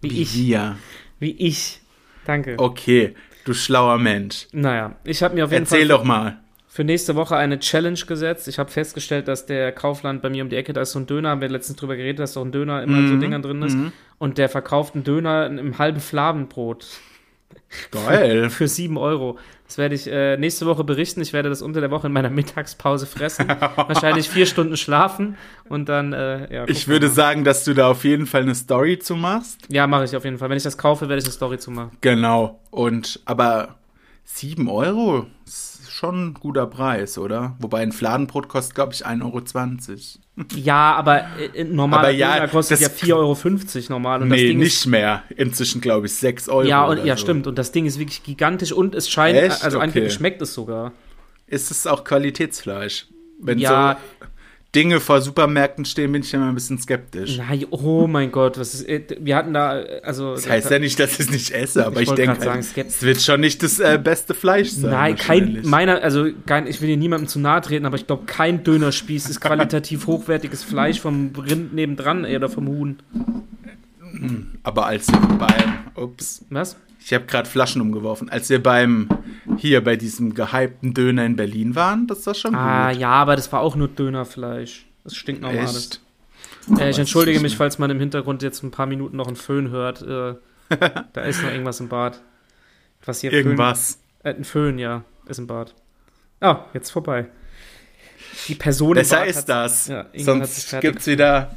Wie, 0.00 0.10
Wie 0.10 0.22
ich. 0.22 0.34
wir. 0.36 0.76
Wie 1.18 1.32
ich. 1.32 1.80
Danke. 2.26 2.54
Okay, 2.58 3.14
du 3.44 3.54
schlauer 3.54 3.98
Mensch. 3.98 4.46
Naja, 4.52 4.96
ich 5.04 5.22
habe 5.22 5.34
mir 5.34 5.44
auf 5.44 5.50
jeden 5.50 5.64
Erzähl 5.64 5.80
Fall 5.80 5.88
doch 5.88 6.04
mal. 6.04 6.38
für 6.68 6.84
nächste 6.84 7.14
Woche 7.16 7.36
eine 7.36 7.58
Challenge 7.58 7.98
gesetzt. 8.06 8.46
Ich 8.48 8.58
habe 8.58 8.70
festgestellt, 8.70 9.26
dass 9.28 9.46
der 9.46 9.72
Kaufland 9.72 10.20
bei 10.22 10.28
mir 10.30 10.42
um 10.44 10.50
die 10.50 10.56
Ecke, 10.56 10.72
da 10.72 10.82
ist 10.82 10.92
so 10.92 10.98
ein 11.00 11.06
Döner, 11.06 11.30
haben 11.30 11.40
wir 11.40 11.48
letztens 11.48 11.78
drüber 11.78 11.96
geredet, 11.96 12.18
dass 12.20 12.34
so 12.34 12.42
ein 12.42 12.52
Döner 12.52 12.82
immer 12.82 12.98
in 12.98 13.08
so 13.08 13.16
Dingern 13.16 13.42
drin 13.42 13.62
ist. 13.62 13.76
Und 14.18 14.36
der 14.38 14.48
verkauft 14.48 14.94
einen 14.94 15.04
Döner 15.04 15.46
im 15.46 15.78
halben 15.78 16.00
Fladenbrot 16.00 16.86
Geil. 17.90 18.50
für 18.50 18.68
7 18.68 18.96
Euro. 18.96 19.38
Das 19.66 19.76
werde 19.76 19.94
ich 19.94 20.06
äh, 20.06 20.36
nächste 20.38 20.64
Woche 20.64 20.82
berichten. 20.82 21.20
Ich 21.20 21.32
werde 21.32 21.50
das 21.50 21.60
unter 21.60 21.80
der 21.80 21.90
Woche 21.90 22.06
in 22.06 22.12
meiner 22.12 22.30
Mittagspause 22.30 23.06
fressen. 23.06 23.48
Wahrscheinlich 23.48 24.28
vier 24.28 24.46
Stunden 24.46 24.76
schlafen 24.76 25.36
und 25.68 25.88
dann, 25.88 26.12
äh, 26.12 26.52
ja. 26.52 26.68
Ich 26.68 26.88
würde 26.88 27.08
mal. 27.08 27.14
sagen, 27.14 27.44
dass 27.44 27.64
du 27.64 27.74
da 27.74 27.90
auf 27.90 28.04
jeden 28.04 28.26
Fall 28.26 28.42
eine 28.42 28.54
Story 28.54 28.98
zu 28.98 29.14
machst. 29.14 29.60
Ja, 29.68 29.86
mache 29.86 30.04
ich 30.04 30.16
auf 30.16 30.24
jeden 30.24 30.38
Fall. 30.38 30.48
Wenn 30.48 30.56
ich 30.56 30.62
das 30.62 30.78
kaufe, 30.78 31.08
werde 31.08 31.18
ich 31.20 31.24
eine 31.26 31.32
Story 31.32 31.58
zu 31.58 31.70
machen. 31.70 31.90
Genau. 32.00 32.60
Und, 32.70 33.20
aber 33.26 33.76
7 34.24 34.68
Euro 34.68 35.26
ist 35.46 35.77
schon 35.98 36.28
ein 36.28 36.34
guter 36.34 36.66
Preis, 36.66 37.18
oder? 37.18 37.56
Wobei 37.58 37.80
ein 37.80 37.92
Fladenbrot 37.92 38.48
kostet, 38.48 38.74
glaube 38.74 38.92
ich, 38.94 39.04
1,20 39.06 40.18
Euro. 40.36 40.46
Ja, 40.54 40.94
aber 40.94 41.24
äh, 41.54 41.64
normal 41.64 41.98
Aber 42.00 42.10
ja, 42.10 42.46
kostet 42.46 42.80
ja 42.80 42.88
4,50 42.88 43.12
Euro 43.14 43.36
normal. 43.90 44.22
Und 44.22 44.28
Nee, 44.28 44.54
nicht 44.54 44.86
mehr. 44.86 45.24
Inzwischen, 45.36 45.80
glaube 45.80 46.06
ich, 46.06 46.14
6 46.14 46.48
Euro. 46.48 46.60
Ist, 46.62 46.68
ja, 46.68 46.84
und, 46.84 47.04
ja, 47.04 47.16
so. 47.16 47.22
stimmt. 47.22 47.46
Und 47.46 47.58
das 47.58 47.72
Ding 47.72 47.86
ist 47.86 47.98
wirklich 47.98 48.22
gigantisch 48.22 48.72
und 48.72 48.94
es 48.94 49.10
scheint, 49.10 49.36
Echt? 49.38 49.64
also 49.64 49.80
angeblich 49.80 50.04
Okay. 50.12 50.18
schmeckt 50.18 50.42
es 50.42 50.54
sogar. 50.54 50.92
Ist 51.46 51.70
es 51.70 51.86
auch 51.86 52.04
Qualitätsfleisch? 52.04 53.06
Wenn 53.40 53.58
Ja. 53.58 53.98
so 54.20 54.26
Dinge 54.74 55.00
vor 55.00 55.22
Supermärkten 55.22 55.86
stehen, 55.86 56.12
bin 56.12 56.22
ich 56.22 56.34
immer 56.34 56.48
ein 56.48 56.54
bisschen 56.54 56.78
skeptisch. 56.78 57.38
Nein, 57.38 57.64
oh 57.70 58.06
mein 58.06 58.30
Gott, 58.30 58.58
was 58.58 58.74
ist, 58.74 58.86
äh, 58.86 59.16
wir 59.18 59.34
hatten 59.34 59.54
da, 59.54 59.80
äh, 59.80 60.02
also. 60.02 60.34
Das 60.34 60.48
heißt 60.48 60.70
ja 60.70 60.78
nicht, 60.78 61.00
dass 61.00 61.14
ich 61.14 61.20
es 61.20 61.30
nicht 61.30 61.50
esse, 61.52 61.86
aber 61.86 62.02
Ich 62.02 62.08
ich, 62.10 62.14
denke, 62.14 62.38
halt, 62.50 62.66
es 62.76 63.02
wird 63.02 63.22
schon 63.22 63.40
nicht 63.40 63.62
das 63.62 63.80
äh, 63.80 63.98
beste 64.02 64.34
Fleisch 64.34 64.70
sein. 64.70 64.90
Nein, 64.90 65.16
kein, 65.16 65.62
meiner, 65.64 66.02
also 66.02 66.26
kein, 66.44 66.66
ich 66.66 66.82
will 66.82 66.88
hier 66.88 66.98
niemandem 66.98 67.28
zu 67.28 67.38
nahe 67.38 67.62
treten, 67.62 67.86
aber 67.86 67.96
ich 67.96 68.06
glaube, 68.06 68.26
kein 68.26 68.62
Dönerspieß 68.62 69.30
ist 69.30 69.40
qualitativ 69.40 70.06
hochwertiges 70.06 70.64
Fleisch 70.64 71.00
vom 71.00 71.30
Rind 71.34 71.72
nebendran 71.72 72.26
ey, 72.26 72.36
oder 72.36 72.50
vom 72.50 72.68
Huhn. 72.68 72.98
Aber 74.62 74.86
als 74.86 75.06
beim, 75.06 75.78
ups, 75.94 76.44
Was? 76.50 76.76
Ich 77.00 77.12
habe 77.14 77.24
gerade 77.26 77.48
Flaschen 77.48 77.80
umgeworfen, 77.80 78.28
als 78.28 78.48
wir 78.50 78.62
beim, 78.62 79.08
hier 79.56 79.82
bei 79.82 79.96
diesem 79.96 80.34
gehypten 80.34 80.94
Döner 80.94 81.24
in 81.24 81.36
Berlin 81.36 81.74
waren, 81.74 82.06
das 82.06 82.26
war 82.26 82.34
schon 82.34 82.54
Ah, 82.54 82.90
gut. 82.92 83.00
ja, 83.00 83.10
aber 83.10 83.36
das 83.36 83.50
war 83.52 83.60
auch 83.60 83.76
nur 83.76 83.88
Dönerfleisch. 83.88 84.86
Das 85.04 85.16
stinkt 85.16 85.42
normal. 85.42 85.64
Echt? 85.64 86.00
Äh, 86.78 86.90
ich 86.90 86.98
entschuldige 86.98 87.36
ich 87.36 87.42
mich, 87.42 87.56
falls 87.56 87.78
man 87.78 87.90
im 87.90 87.98
Hintergrund 87.98 88.42
jetzt 88.42 88.62
ein 88.62 88.70
paar 88.70 88.86
Minuten 88.86 89.16
noch 89.16 89.26
einen 89.26 89.36
Föhn 89.36 89.70
hört. 89.70 90.02
Äh, 90.02 90.34
da 91.12 91.20
ist 91.22 91.42
noch 91.42 91.50
irgendwas 91.50 91.80
im 91.80 91.88
Bad. 91.88 92.20
Was 93.04 93.20
hier 93.20 93.32
Irgendwas. 93.32 94.00
Föhn, 94.22 94.32
äh, 94.32 94.36
ein 94.36 94.44
Föhn, 94.44 94.78
ja, 94.78 95.04
ist 95.26 95.38
im 95.38 95.46
Bad. 95.46 95.74
Ah, 96.40 96.64
jetzt 96.74 96.90
vorbei. 96.90 97.26
Die 98.48 98.54
Person 98.54 98.90
im 98.90 98.94
Besser 98.96 99.18
Bad 99.20 99.28
ist 99.28 99.44
das. 99.46 99.88
Ja, 99.88 100.06
Sonst 100.16 100.76
gibt's 100.80 101.06
wieder 101.06 101.56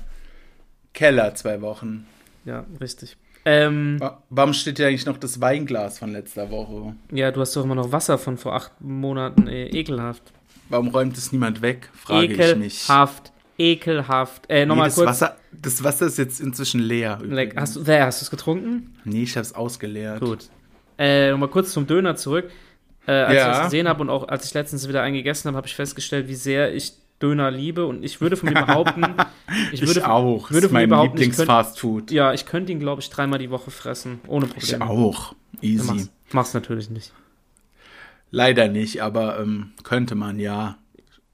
Keller 0.94 1.36
zwei 1.36 1.62
Wochen. 1.62 2.06
Ja, 2.46 2.66
richtig. 2.80 3.18
Ähm, 3.46 4.00
Wa- 4.00 4.22
Warum 4.30 4.54
steht 4.54 4.78
hier 4.78 4.88
eigentlich 4.88 5.06
noch 5.06 5.18
das 5.18 5.42
Weinglas 5.42 6.00
von 6.00 6.12
letzter 6.12 6.50
Woche? 6.52 6.96
ja, 7.12 7.32
du 7.32 7.42
hast 7.42 7.56
doch 7.56 7.64
immer 7.64 7.76
noch 7.76 7.92
Wasser 7.92 8.18
von 8.18 8.38
vor 8.38 8.54
acht 8.54 8.72
Monaten. 8.80 9.48
Ey, 9.48 9.68
ekelhaft. 9.76 10.24
Warum 10.70 10.90
räumt 10.90 11.18
es 11.18 11.32
niemand 11.32 11.62
weg? 11.62 11.90
Frage 11.94 12.28
ich 12.28 12.56
mich. 12.56 12.84
ekelhaft. 12.84 13.32
Ekelhaft. 13.58 14.50
Äh, 14.50 14.60
Nee, 14.62 14.66
nochmal 14.68 14.88
das, 14.88 14.96
kurz. 14.96 15.08
Wasser, 15.08 15.38
das 15.52 15.84
Wasser 15.84 16.06
ist 16.08 16.18
jetzt 16.18 16.40
inzwischen 16.40 16.80
leer. 16.82 17.20
Übrigens. 17.22 17.56
hast 17.60 17.76
du, 17.76 17.82
es 17.86 18.30
getrunken? 18.32 18.96
Nee, 19.04 19.24
ich 19.24 19.36
habe 19.36 19.42
es 19.42 19.54
ausgeleert. 19.54 20.20
Gut. 20.22 20.50
Äh, 20.98 21.32
nochmal 21.32 21.50
kurz 21.50 21.72
zum 21.74 21.88
Döner 21.88 22.16
zurück. 22.16 22.50
Äh, 23.08 23.12
als 23.12 23.36
Ja. 23.36 23.42
ich 23.52 23.58
das 23.58 23.64
gesehen 23.66 23.88
habe 23.88 24.02
und 24.02 24.10
auch 24.10 24.28
als 24.28 24.46
ich 24.46 24.54
letztens 24.54 24.88
wieder 24.88 25.02
einen 25.02 25.16
gegessen 25.16 25.48
habe, 25.48 25.58
habe 25.58 25.68
ich 25.68 25.76
festgestellt, 25.76 26.28
wie 26.28 26.36
sehr 26.36 26.74
ich 26.74 26.94
Döner 27.22 27.52
liebe. 27.52 27.86
Und 27.86 28.04
ich 28.04 28.22
würde 28.22 28.36
von 28.38 28.50
mir 28.50 28.66
behaupten, 28.66 29.04
ich 29.72 29.82
Ich, 29.82 29.88
würde, 29.88 30.10
auch. 30.10 30.50
würde 30.52 30.68
ist 30.68 30.74
mein 30.74 30.92
ich 30.92 31.02
Lieblingsfastfood. 31.04 32.12
ja, 32.12 32.34
ich 32.34 32.46
könnte 32.46 32.72
ihn, 32.72 32.80
glaube 32.80 33.02
ich, 33.02 33.10
dreimal 33.10 33.40
die 33.40 33.50
Woche 33.52 33.72
fressen. 33.72 34.20
Ohne 34.28 34.46
Ich 34.58 34.72
Probleme. 34.72 34.90
auch. 34.90 35.34
Du 35.54 35.68
Easy. 35.68 35.86
Mach's, 35.94 36.10
mach's 36.32 36.54
natürlich 36.54 36.90
nicht. 36.90 37.14
Leider 38.32 38.68
nicht, 38.70 39.02
aber 39.02 39.40
ähm, 39.40 39.72
könnte 39.84 40.16
man 40.16 40.40
ja. 40.40 40.78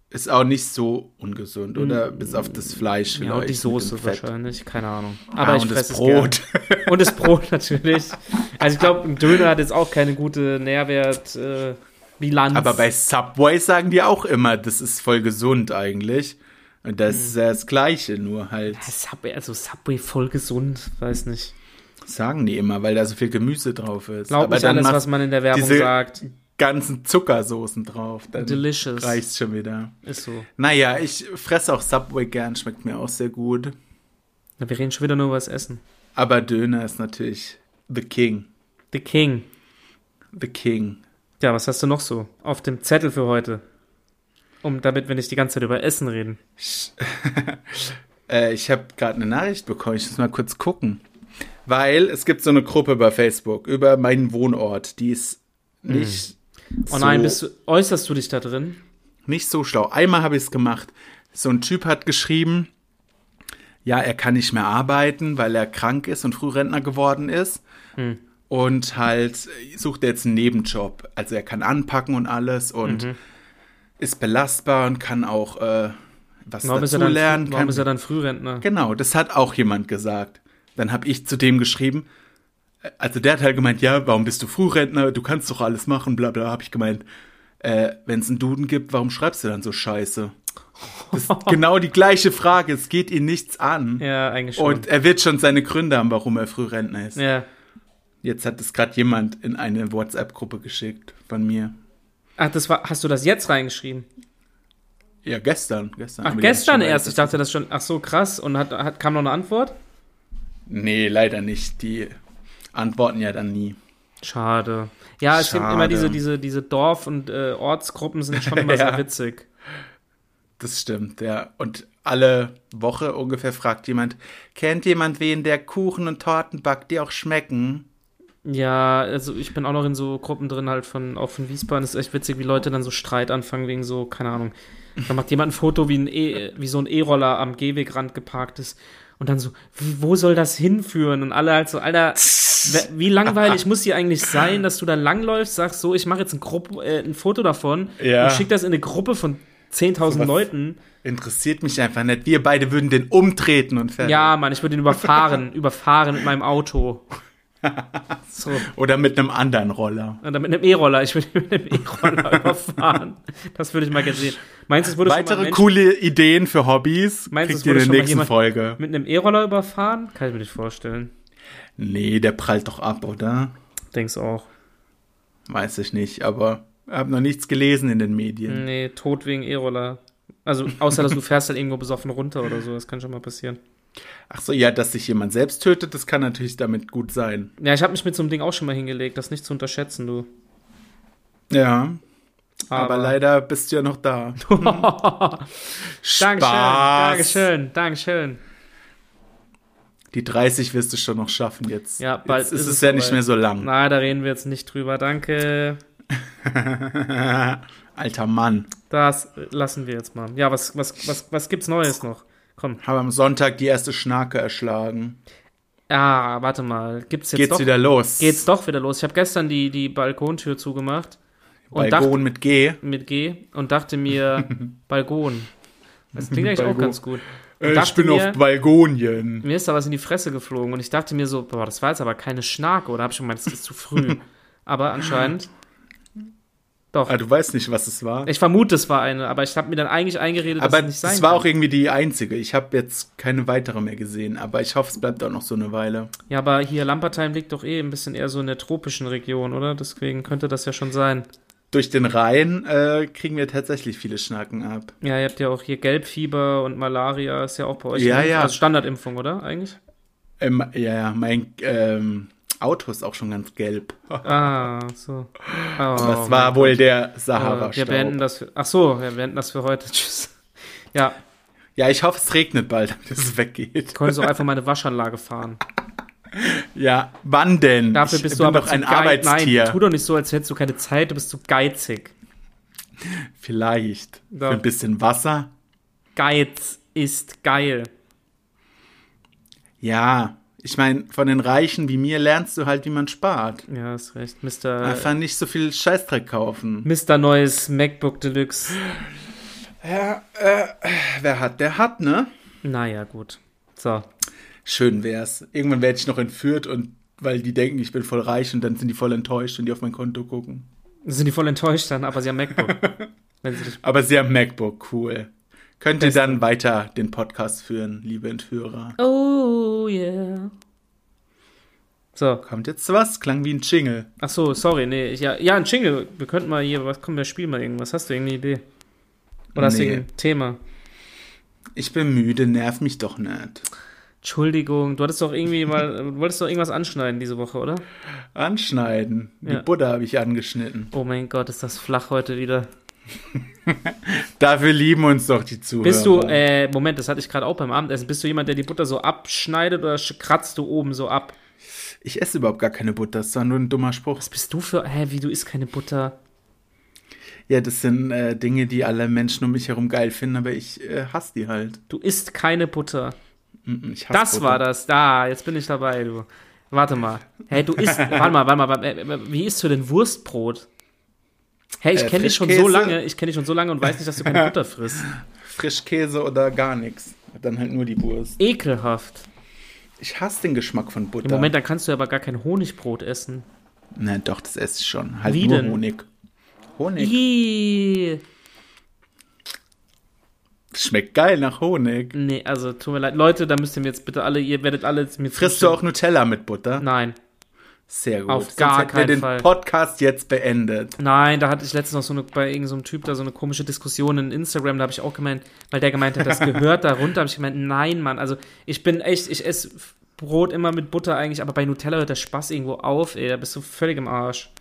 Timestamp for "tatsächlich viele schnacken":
253.48-254.63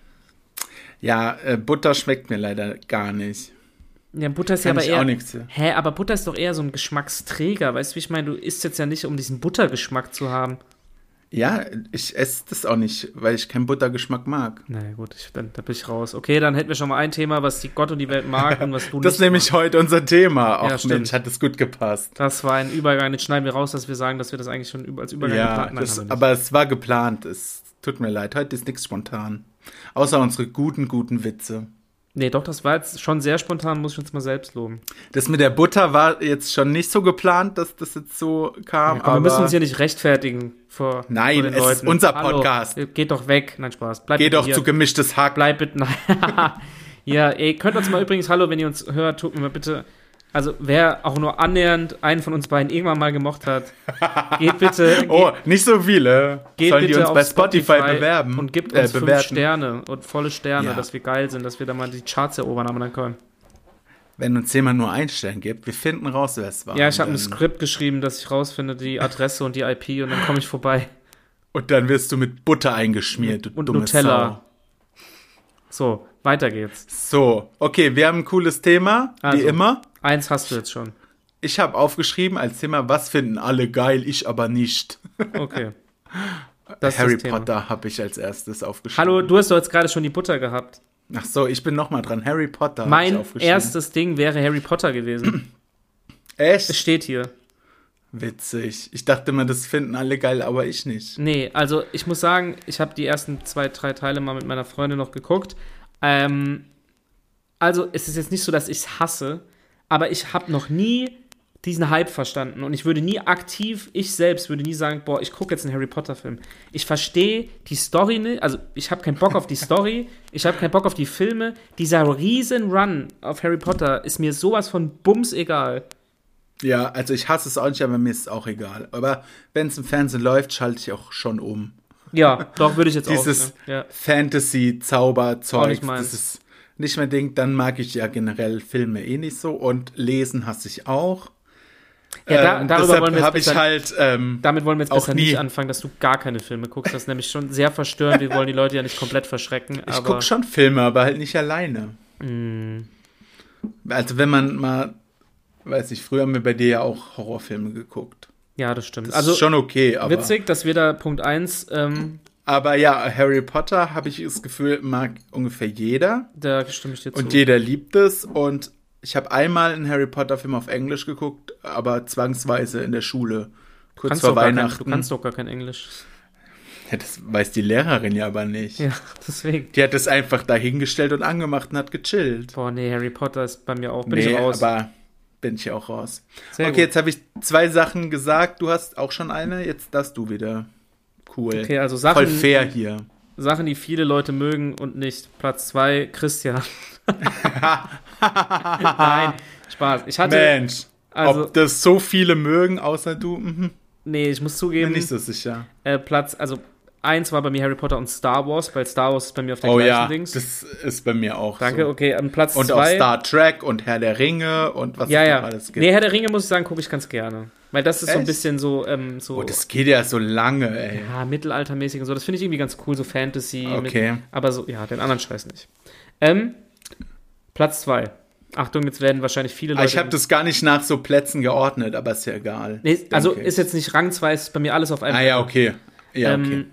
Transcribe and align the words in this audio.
Ja, 1.00 1.36
äh, 1.44 1.56
Butter 1.56 1.94
schmeckt 1.94 2.30
mir 2.30 2.36
leider 2.36 2.76
gar 2.86 3.12
nicht. 3.12 3.52
Ja, 4.12 4.28
Butter 4.28 4.54
ist 4.54 4.62
Kann 4.62 4.76
ja 4.76 4.82
aber 4.82 4.90
eher. 4.90 5.00
auch 5.00 5.04
nichts. 5.04 5.36
Hä, 5.48 5.72
aber 5.72 5.92
Butter 5.92 6.14
ist 6.14 6.26
doch 6.26 6.36
eher 6.36 6.54
so 6.54 6.62
ein 6.62 6.72
Geschmacksträger, 6.72 7.74
weißt 7.74 7.92
du, 7.92 7.94
wie 7.96 7.98
ich 7.98 8.10
meine, 8.10 8.28
du 8.30 8.34
isst 8.34 8.62
jetzt 8.64 8.78
ja 8.78 8.86
nicht, 8.86 9.04
um 9.04 9.16
diesen 9.16 9.40
Buttergeschmack 9.40 10.14
zu 10.14 10.30
haben. 10.30 10.58
Ja, 11.30 11.64
ich 11.90 12.16
esse 12.16 12.44
das 12.48 12.64
auch 12.64 12.76
nicht, 12.76 13.10
weil 13.14 13.34
ich 13.34 13.48
keinen 13.48 13.66
Buttergeschmack 13.66 14.26
mag. 14.26 14.62
Na 14.68 14.78
naja, 14.78 14.94
gut, 14.94 15.14
ich, 15.18 15.32
dann, 15.32 15.50
da 15.52 15.62
bin 15.62 15.74
ich 15.74 15.88
raus. 15.88 16.14
Okay, 16.14 16.38
dann 16.38 16.54
hätten 16.54 16.68
wir 16.68 16.76
schon 16.76 16.88
mal 16.88 16.98
ein 16.98 17.10
Thema, 17.10 17.42
was 17.42 17.60
die 17.60 17.68
Gott 17.68 17.90
und 17.90 17.98
die 17.98 18.08
Welt 18.08 18.28
mag 18.28 18.60
und 18.62 18.72
was 18.72 18.90
du 18.90 19.00
Das 19.00 19.12
nicht 19.12 19.14
ist 19.14 19.20
nämlich 19.20 19.52
heute 19.52 19.78
unser 19.78 20.04
Thema. 20.04 20.60
Ach 20.62 20.80
Ja. 20.82 20.88
Mensch, 20.88 21.12
hat 21.12 21.26
das 21.26 21.40
gut 21.40 21.58
gepasst. 21.58 22.12
Das 22.14 22.44
war 22.44 22.54
ein 22.54 22.70
Übergang, 22.70 23.12
jetzt 23.12 23.24
schneiden 23.24 23.44
wir 23.44 23.52
raus, 23.52 23.72
dass 23.72 23.88
wir 23.88 23.96
sagen, 23.96 24.18
dass 24.18 24.32
wir 24.32 24.38
das 24.38 24.46
eigentlich 24.46 24.68
schon 24.70 24.98
als 24.98 25.12
Übergang 25.12 25.36
Ja, 25.36 25.64
geplant 25.66 25.82
das, 25.82 25.98
haben 25.98 26.10
aber 26.10 26.30
es 26.30 26.52
war 26.52 26.66
geplant. 26.66 27.24
Es 27.24 27.62
tut 27.82 27.98
mir 28.00 28.10
leid. 28.10 28.34
Heute 28.36 28.54
ist 28.54 28.66
nichts 28.66 28.84
spontan. 28.84 29.44
Außer 29.94 30.20
unsere 30.20 30.46
guten, 30.46 30.86
guten 30.86 31.24
Witze. 31.24 31.66
Nee, 32.18 32.30
doch, 32.30 32.42
das 32.42 32.64
war 32.64 32.76
jetzt 32.76 33.02
schon 33.02 33.20
sehr 33.20 33.36
spontan, 33.36 33.82
muss 33.82 33.92
ich 33.92 33.98
uns 33.98 34.14
mal 34.14 34.22
selbst 34.22 34.54
loben. 34.54 34.80
Das 35.12 35.28
mit 35.28 35.38
der 35.38 35.50
Butter 35.50 35.92
war 35.92 36.22
jetzt 36.22 36.50
schon 36.50 36.72
nicht 36.72 36.90
so 36.90 37.02
geplant, 37.02 37.58
dass 37.58 37.76
das 37.76 37.94
jetzt 37.94 38.18
so 38.18 38.56
kam. 38.64 38.96
Ja, 38.96 39.02
komm, 39.02 39.12
wir 39.12 39.16
aber 39.16 39.20
müssen 39.20 39.42
uns 39.42 39.50
hier 39.50 39.60
nicht 39.60 39.78
rechtfertigen 39.78 40.54
vor, 40.66 41.04
Nein, 41.10 41.42
vor 41.42 41.50
den 41.50 41.54
es 41.54 41.72
ist 41.72 41.86
unser 41.86 42.14
Hallo, 42.14 42.36
Podcast. 42.38 42.78
Geht 42.94 43.10
doch 43.10 43.28
weg. 43.28 43.56
Nein, 43.58 43.70
Spaß. 43.70 44.06
Bleib 44.06 44.18
geh 44.18 44.24
bitte 44.24 44.36
doch 44.38 44.46
hier. 44.46 44.54
zu 44.54 44.62
gemischtes 44.62 45.14
Hack. 45.18 45.34
Bleib 45.34 45.58
bitte. 45.58 45.76
Nein. 45.78 46.52
ja, 47.04 47.28
ey, 47.28 47.54
könnt 47.54 47.76
uns 47.76 47.90
mal 47.90 48.00
übrigens, 48.00 48.30
hallo, 48.30 48.48
wenn 48.48 48.60
ihr 48.60 48.66
uns 48.66 48.86
hört, 48.90 49.20
tut 49.20 49.34
mir 49.34 49.42
mal 49.42 49.50
bitte. 49.50 49.84
Also, 50.36 50.52
wer 50.58 51.00
auch 51.06 51.16
nur 51.16 51.40
annähernd 51.40 51.96
einen 52.02 52.20
von 52.20 52.34
uns 52.34 52.46
beiden 52.46 52.68
irgendwann 52.70 52.98
mal 52.98 53.10
gemocht 53.10 53.46
hat, 53.46 53.72
geht 54.38 54.58
bitte. 54.58 55.06
Oh, 55.08 55.32
nicht 55.46 55.64
so 55.64 55.80
viele. 55.80 56.44
Geht 56.58 56.68
Sollen 56.72 56.86
bitte 56.86 56.98
die 56.98 57.04
uns 57.06 57.14
bei 57.14 57.24
Spotify, 57.24 57.80
bewerben? 57.94 58.38
und 58.38 58.52
gibt 58.52 58.74
äh, 58.74 58.82
uns 58.82 58.92
fünf 58.92 59.04
bewerten. 59.06 59.24
Sterne 59.34 59.82
und 59.88 60.04
volle 60.04 60.30
Sterne, 60.30 60.68
Ja. 60.68 60.74
dass 60.74 60.92
wir 60.92 61.00
geil 61.00 61.30
sind, 61.30 61.42
dass 61.42 61.58
wir 61.58 61.66
da 61.66 61.72
mal 61.72 61.88
die 61.88 62.02
Charts 62.02 62.36
erobern 62.36 62.66
haben 62.68 62.78
dann 62.78 62.92
können. 62.92 63.16
Wenn 64.18 64.36
uns 64.36 64.52
jemand 64.52 64.78
nur 64.78 64.90
einen 64.90 65.08
Stern 65.08 65.40
gibt, 65.40 65.64
wir 65.66 65.72
finden 65.72 66.06
raus, 66.06 66.36
wer 66.36 66.48
es 66.48 66.66
war. 66.66 66.76
Ja, 66.76 66.88
ich 66.88 67.00
habe 67.00 67.10
ein 67.10 67.14
Und 67.14 67.18
Skript 67.18 67.58
geschrieben, 67.58 68.02
dass 68.02 68.18
ich 68.20 68.30
rausfinde, 68.30 68.76
die 68.76 69.00
Adresse 69.00 69.42
und 69.42 69.56
die 69.56 69.60
IP 69.62 70.02
und 70.04 70.10
dann 70.10 70.20
komme 70.26 70.38
ich 70.38 70.46
vorbei. 70.46 70.88
Und 71.52 71.70
dann 71.70 71.88
wirst 71.88 72.12
du 72.12 72.18
mit 72.18 72.44
Butter 72.44 72.74
eingeschmiert, 72.74 73.46
du 73.46 73.50
Und 73.54 73.70
dumme 73.70 73.78
Nutella. 73.78 74.42
So, 75.70 76.06
weiter 76.22 76.50
geht's. 76.50 76.86
Sau. 77.10 77.18
So, 77.18 77.50
okay, 77.58 77.94
wir 77.96 78.06
haben 78.06 78.18
ein 78.18 78.24
cooles 78.24 78.60
Thema, 78.60 79.14
Also. 79.22 79.38
wie 79.38 79.42
immer. 79.48 79.82
Eins 80.06 80.30
hast 80.30 80.52
du 80.52 80.54
jetzt 80.54 80.70
schon. 80.70 80.92
Ich 81.40 81.58
habe 81.58 81.74
aufgeschrieben 81.74 82.38
als 82.38 82.60
Thema, 82.60 82.88
was 82.88 83.08
finden 83.08 83.38
alle 83.38 83.68
geil, 83.68 84.06
ich 84.08 84.28
aber 84.28 84.48
nicht. 84.48 84.98
Okay. 85.36 85.72
Das 86.80 86.98
Harry. 86.98 87.16
Potter 87.16 87.68
habe 87.68 87.88
ich 87.88 88.00
als 88.02 88.18
erstes 88.18 88.62
aufgeschrieben. 88.62 88.98
Hallo, 88.98 89.22
du 89.22 89.38
hast 89.38 89.50
doch 89.50 89.56
jetzt 89.56 89.70
gerade 89.70 89.88
schon 89.88 90.02
die 90.02 90.10
Butter 90.10 90.38
gehabt. 90.38 90.80
Ach 91.14 91.24
so, 91.24 91.46
ich 91.46 91.62
bin 91.62 91.74
noch 91.74 91.90
mal 91.90 92.02
dran. 92.02 92.24
Harry 92.24 92.48
Potter. 92.48 92.86
Mein 92.86 93.24
erstes 93.38 93.92
Ding 93.92 94.16
wäre 94.16 94.42
Harry 94.42 94.60
Potter 94.60 94.92
gewesen. 94.92 95.52
Es 96.38 96.68
Echt 96.68 96.76
steht 96.76 97.04
hier. 97.04 97.30
witzig. 98.12 98.90
Ich 98.92 99.06
dachte 99.06 99.30
immer, 99.30 99.46
das 99.46 99.64
finden 99.64 99.94
alle 99.94 100.18
geil, 100.18 100.42
aber 100.42 100.66
ich 100.66 100.84
nicht. 100.84 101.18
Nee, 101.18 101.50
also 101.54 101.82
ich 101.92 102.06
muss 102.06 102.20
sagen, 102.20 102.56
ich 102.66 102.78
habe 102.78 102.94
die 102.94 103.06
ersten 103.06 103.42
zwei, 103.46 103.68
drei 103.68 103.94
Teile 103.94 104.20
mal 104.20 104.34
mit 104.34 104.44
meiner 104.44 104.66
Freundin 104.66 104.98
noch 104.98 105.12
geguckt. 105.12 105.56
Ähm, 106.02 106.66
also 107.58 107.88
es 107.92 108.06
ist 108.06 108.16
jetzt 108.16 108.30
nicht 108.30 108.42
so, 108.42 108.52
dass 108.52 108.68
ich 108.68 108.78
es 108.78 109.00
hasse, 109.00 109.40
aber 109.88 110.10
ich 110.10 110.32
habe 110.32 110.50
noch 110.50 110.68
nie 110.68 111.10
diesen 111.64 111.90
Hype 111.90 112.08
verstanden 112.08 112.62
und 112.62 112.72
ich 112.74 112.84
würde 112.84 113.00
nie 113.00 113.18
aktiv, 113.18 113.90
ich 113.92 114.14
selbst 114.14 114.48
würde 114.48 114.62
nie 114.62 114.74
sagen, 114.74 115.02
boah, 115.04 115.20
ich 115.20 115.32
gucke 115.32 115.52
jetzt 115.52 115.64
einen 115.64 115.74
Harry 115.74 115.88
Potter 115.88 116.14
Film. 116.14 116.38
Ich 116.70 116.86
verstehe 116.86 117.48
die 117.66 117.74
Story 117.74 118.20
nicht, 118.20 118.42
also 118.42 118.58
ich 118.74 118.92
habe 118.92 119.02
keinen 119.02 119.16
Bock 119.16 119.34
auf 119.34 119.48
die 119.48 119.56
Story, 119.56 120.08
ich 120.30 120.46
habe 120.46 120.56
keinen 120.58 120.70
Bock 120.70 120.86
auf 120.86 120.94
die 120.94 121.06
Filme. 121.06 121.54
Dieser 121.78 122.16
riesen 122.18 122.70
Run 122.70 123.08
auf 123.20 123.42
Harry 123.42 123.56
Potter 123.56 124.04
ist 124.04 124.20
mir 124.20 124.32
sowas 124.32 124.68
von 124.68 124.90
bums 124.98 125.32
egal. 125.32 125.82
Ja, 126.62 126.86
also 126.90 127.12
ich 127.12 127.28
hasse 127.28 127.48
es 127.48 127.58
auch 127.58 127.68
nicht, 127.68 127.82
aber 127.82 127.98
mir 127.98 128.10
ist 128.10 128.20
es 128.20 128.28
auch 128.28 128.46
egal. 128.46 128.88
Aber 128.92 129.24
wenn 129.52 129.66
es 129.66 129.76
im 129.76 129.84
Fernsehen 129.84 130.22
läuft, 130.22 130.52
schalte 130.52 130.78
ich 130.78 130.92
auch 130.92 131.10
schon 131.12 131.40
um. 131.40 131.72
Ja, 132.12 132.46
doch 132.56 132.76
würde 132.76 132.88
ich 132.88 132.94
jetzt 132.96 133.10
Dieses 133.10 133.52
auch. 133.64 133.68
Ja. 133.68 133.84
fantasy 133.90 134.78
zauber 134.80 135.36
Auch 135.36 135.40
zeug 135.40 135.68
nicht 135.68 135.82
meins. 135.82 136.12
das 136.12 136.14
ist 136.14 136.38
nicht 136.78 136.96
mein 136.96 137.10
Ding. 137.10 137.34
Dann 137.34 137.52
mag 137.54 137.78
ich 137.78 137.94
ja 137.94 138.06
generell 138.06 138.60
Filme 138.60 139.04
eh 139.04 139.18
nicht 139.18 139.38
so 139.38 139.52
und 139.52 139.92
lesen 139.96 140.46
hasse 140.46 140.68
ich 140.68 140.86
auch. 140.86 141.30
Ja, 142.28 142.42
da, 142.42 142.60
Ähm, 142.60 142.68
darüber 142.68 143.00
wollen 143.00 143.12
wir 143.12 143.18
jetzt 143.18 143.26
habe 143.26 143.38
ich 143.38 143.44
besser- 143.44 143.58
halt 143.60 143.94
ähm, 143.98 144.38
Damit 144.42 144.64
wollen 144.64 144.78
wir 144.78 144.84
jetzt 144.84 144.90
Auch 144.92 144.96
besser 144.96 145.14
nie. 145.14 145.22
nicht 145.22 145.38
anfangen, 145.38 145.68
dass 145.68 145.80
du 145.80 145.90
gar 146.00 146.18
keine 146.18 146.40
Filme 146.40 146.66
guckst. 146.68 146.94
Das 146.94 147.02
ist 147.02 147.08
nämlich 147.08 147.30
schon 147.30 147.50
sehr 147.50 147.70
verstörend. 147.70 148.20
Wir 148.20 148.32
wollen 148.32 148.46
die 148.46 148.52
Leute 148.52 148.76
ja 148.76 148.82
nicht 148.82 148.98
komplett 148.98 149.26
verschrecken. 149.26 149.82
Ich 149.88 150.02
gucke 150.04 150.22
schon 150.22 150.42
Filme, 150.44 150.82
aber 150.82 151.02
halt 151.02 151.18
nicht 151.18 151.36
alleine. 151.36 151.90
Mm. 152.20 152.82
Also 153.88 154.16
wenn 154.16 154.28
man 154.30 154.56
mal, 154.56 154.94
weiß 155.64 155.90
ich, 155.90 156.02
früher 156.02 156.22
haben 156.22 156.32
wir 156.34 156.42
bei 156.42 156.54
dir 156.54 156.66
ja 156.68 156.80
auch 156.80 157.16
Horrorfilme 157.16 157.70
geguckt. 157.72 158.28
Ja, 158.56 158.72
das 158.74 158.86
stimmt. 158.86 159.08
Das 159.08 159.14
also 159.14 159.32
ist 159.32 159.38
schon 159.38 159.52
okay, 159.54 159.96
aber. 159.98 160.10
witzig, 160.16 160.46
dass 160.46 160.64
wir 160.64 160.72
da 160.72 160.92
Punkt 160.94 161.20
1, 161.20 161.66
ähm, 161.70 162.20
Aber 162.48 162.76
ja, 162.76 163.12
Harry 163.12 163.42
Potter, 163.42 163.92
habe 163.92 164.08
ich 164.08 164.22
das 164.22 164.40
Gefühl, 164.40 164.78
mag 164.80 165.16
ungefähr 165.32 165.66
jeder. 165.66 166.30
da 166.36 166.64
stimme 166.66 166.94
ich 166.94 167.02
dir 167.02 167.12
zu. 167.12 167.18
Und 167.18 167.32
jeder 167.32 167.58
liebt 167.58 167.96
es. 167.96 168.24
Und 168.24 168.70
ich 169.02 169.16
habe 169.16 169.32
einmal 169.32 169.72
einen 169.72 169.88
Harry 169.88 170.06
Potter-Film 170.06 170.54
auf 170.54 170.68
Englisch 170.68 171.06
geguckt, 171.06 171.54
aber 171.62 172.06
zwangsweise 172.06 172.82
in 172.82 172.92
der 172.92 173.00
Schule. 173.00 173.50
Kurz 173.96 174.10
kannst 174.10 174.24
vor 174.24 174.34
gar 174.36 174.44
kein, 174.44 174.56
Weihnachten. 174.56 174.84
du 174.84 174.90
kannst 174.90 175.10
doch 175.10 175.20
gar 175.20 175.32
kein 175.32 175.48
Englisch. 175.48 175.88
ja, 176.92 176.98
das 176.98 177.20
weiß 177.24 177.50
die 177.50 177.62
Lehrerin 177.62 178.14
ja 178.14 178.28
aber 178.28 178.44
nicht. 178.44 178.78
Ja, 178.78 178.92
deswegen. 179.26 179.72
Die 179.72 179.82
hat 179.82 179.92
es 179.92 180.06
einfach 180.06 180.44
dahingestellt 180.44 181.12
und 181.12 181.24
angemacht 181.24 181.72
und 181.72 181.78
hat 181.78 181.90
gechillt. 181.90 182.54
Boah, 182.54 182.70
nee, 182.70 182.92
Harry 182.92 183.10
Potter 183.10 183.42
ist 183.42 183.66
bei 183.66 183.74
mir 183.74 183.92
auch. 183.92 184.04
Bin 184.04 184.20
nee, 184.20 184.30
ich 184.30 184.38
raus. 184.38 184.62
aber 184.62 184.90
bin 185.40 185.56
ich 185.56 185.68
auch 185.72 185.88
raus. 185.88 186.22
Sehr 186.52 186.66
okay, 186.66 186.74
gut. 186.74 186.78
jetzt 186.78 186.96
habe 186.96 187.10
ich 187.10 187.18
zwei 187.40 187.68
Sachen 187.68 188.08
gesagt. 188.10 188.62
Du 188.62 188.70
hast 188.70 188.98
auch 188.98 189.10
schon 189.10 189.32
eine, 189.32 189.66
jetzt 189.66 189.92
darfst 189.94 190.16
du 190.16 190.30
wieder. 190.30 190.66
Cool. 191.34 191.60
Okay, 191.62 191.78
also 191.78 191.96
Sachen, 191.96 192.14
Voll 192.14 192.26
fair 192.26 192.64
hier. 192.64 192.98
Sachen, 193.36 193.66
die 193.66 193.74
viele 193.74 194.04
Leute 194.04 194.32
mögen 194.32 194.74
und 194.74 194.96
nicht. 194.96 195.28
Platz 195.38 195.68
2, 195.68 196.08
Christian. 196.12 196.62
Nein, 198.20 199.32
Spaß. 199.68 200.02
Ich 200.06 200.18
hatte, 200.18 200.36
Mensch, 200.36 200.84
also, 201.10 201.44
ob 201.44 201.54
das 201.54 201.82
so 201.82 201.98
viele 201.98 202.34
mögen, 202.34 202.78
außer 202.78 203.14
du, 203.14 203.36
mhm, 203.36 203.70
nee, 204.04 204.30
ich 204.30 204.40
muss 204.40 204.52
bin 204.52 204.58
zugeben, 204.58 204.92
nicht 204.92 205.08
so 205.08 205.18
sicher. 205.18 205.66
äh, 205.84 205.98
Platz, 205.98 206.34
also 206.38 206.58
eins 207.06 207.32
war 207.32 207.40
bei 207.42 207.50
mir 207.50 207.62
Harry 207.62 207.74
Potter 207.74 207.96
und 207.96 208.08
Star 208.08 208.46
Wars, 208.46 208.74
weil 208.74 208.86
Star 208.86 209.12
Wars 209.12 209.26
ist 209.26 209.34
bei 209.34 209.42
mir 209.42 209.54
auf 209.54 209.60
der 209.60 209.70
Oh 209.70 209.76
gleichen 209.76 209.88
ja, 209.88 210.06
Dings. 210.08 210.32
das 210.32 210.62
ist 210.62 211.04
bei 211.04 211.14
mir 211.14 211.38
auch 211.38 211.58
Danke, 211.58 211.82
so. 211.84 211.88
okay, 211.88 212.14
an 212.14 212.30
Platz 212.30 212.56
Und 212.56 212.70
auch 212.72 212.76
zwei. 212.82 212.96
Star 212.96 213.22
Trek 213.22 213.62
und 213.62 213.86
Herr 213.86 213.98
der 213.98 214.18
Ringe 214.18 214.72
und 214.72 214.98
was 214.98 215.08
ja, 215.08 215.22
es 215.22 215.28
ja. 215.28 215.40
alles 215.42 215.66
gibt. 215.72 215.78
Nee, 215.78 215.92
Herr 215.92 216.00
der 216.00 216.12
Ringe 216.12 216.28
muss 216.30 216.42
ich 216.42 216.48
sagen, 216.48 216.64
gucke 216.64 216.80
ich 216.80 216.90
ganz 216.90 217.08
gerne. 217.08 217.50
Weil 217.72 217.82
das 217.82 218.02
ist 218.02 218.08
so 218.10 218.14
ein 218.14 218.18
Echt? 218.20 218.26
bisschen 218.28 218.58
so, 218.58 218.86
ähm, 218.86 219.20
so 219.20 219.38
oh, 219.38 219.42
das 219.42 219.68
geht 219.68 219.86
ja 219.86 220.04
so 220.04 220.18
lange, 220.18 220.68
ey. 220.78 221.00
ja, 221.10 221.24
mittelaltermäßig 221.24 222.00
und 222.00 222.06
so. 222.06 222.14
Das 222.14 222.24
finde 222.24 222.36
ich 222.36 222.42
irgendwie 222.42 222.58
ganz 222.58 222.76
cool, 222.86 222.96
so 222.96 223.04
Fantasy. 223.04 223.66
Okay. 223.66 224.12
Mit, 224.12 224.20
aber 224.30 224.52
so, 224.52 224.66
ja, 224.68 224.86
den 224.86 225.00
anderen 225.00 225.18
Scheiß 225.20 225.46
nicht. 225.46 225.68
Ähm, 226.20 226.54
Platz 227.54 227.82
zwei. 227.82 228.04
Achtung, 228.54 228.84
jetzt 228.84 229.00
werden 229.00 229.20
wahrscheinlich 229.20 229.52
viele 229.52 229.74
Ah, 229.74 229.78
Leute. 229.80 229.88
ich 229.88 229.98
habe 229.98 230.08
das 230.08 230.28
gar 230.28 230.42
nicht 230.44 230.62
nach 230.62 230.82
so 230.82 230.98
Plätzen 230.98 231.42
geordnet, 231.42 231.94
aber 231.94 232.12
ist 232.12 232.24
ja 232.24 232.34
egal. 232.34 232.80
nee, 232.84 232.98
also 233.10 233.32
ist 233.32 233.58
jetzt 233.58 233.74
nicht 233.74 233.92
Rang 233.92 234.12
2, 234.12 234.32
ist 234.32 234.52
bei 234.52 234.60
mir 234.60 234.72
alles 234.72 234.92
auf 234.92 235.02
einem. 235.02 235.16
Ah 235.16 235.20
ja, 235.20 235.40
okay. 235.40 235.72
Ja, 236.14 236.34
okay. 236.36 236.64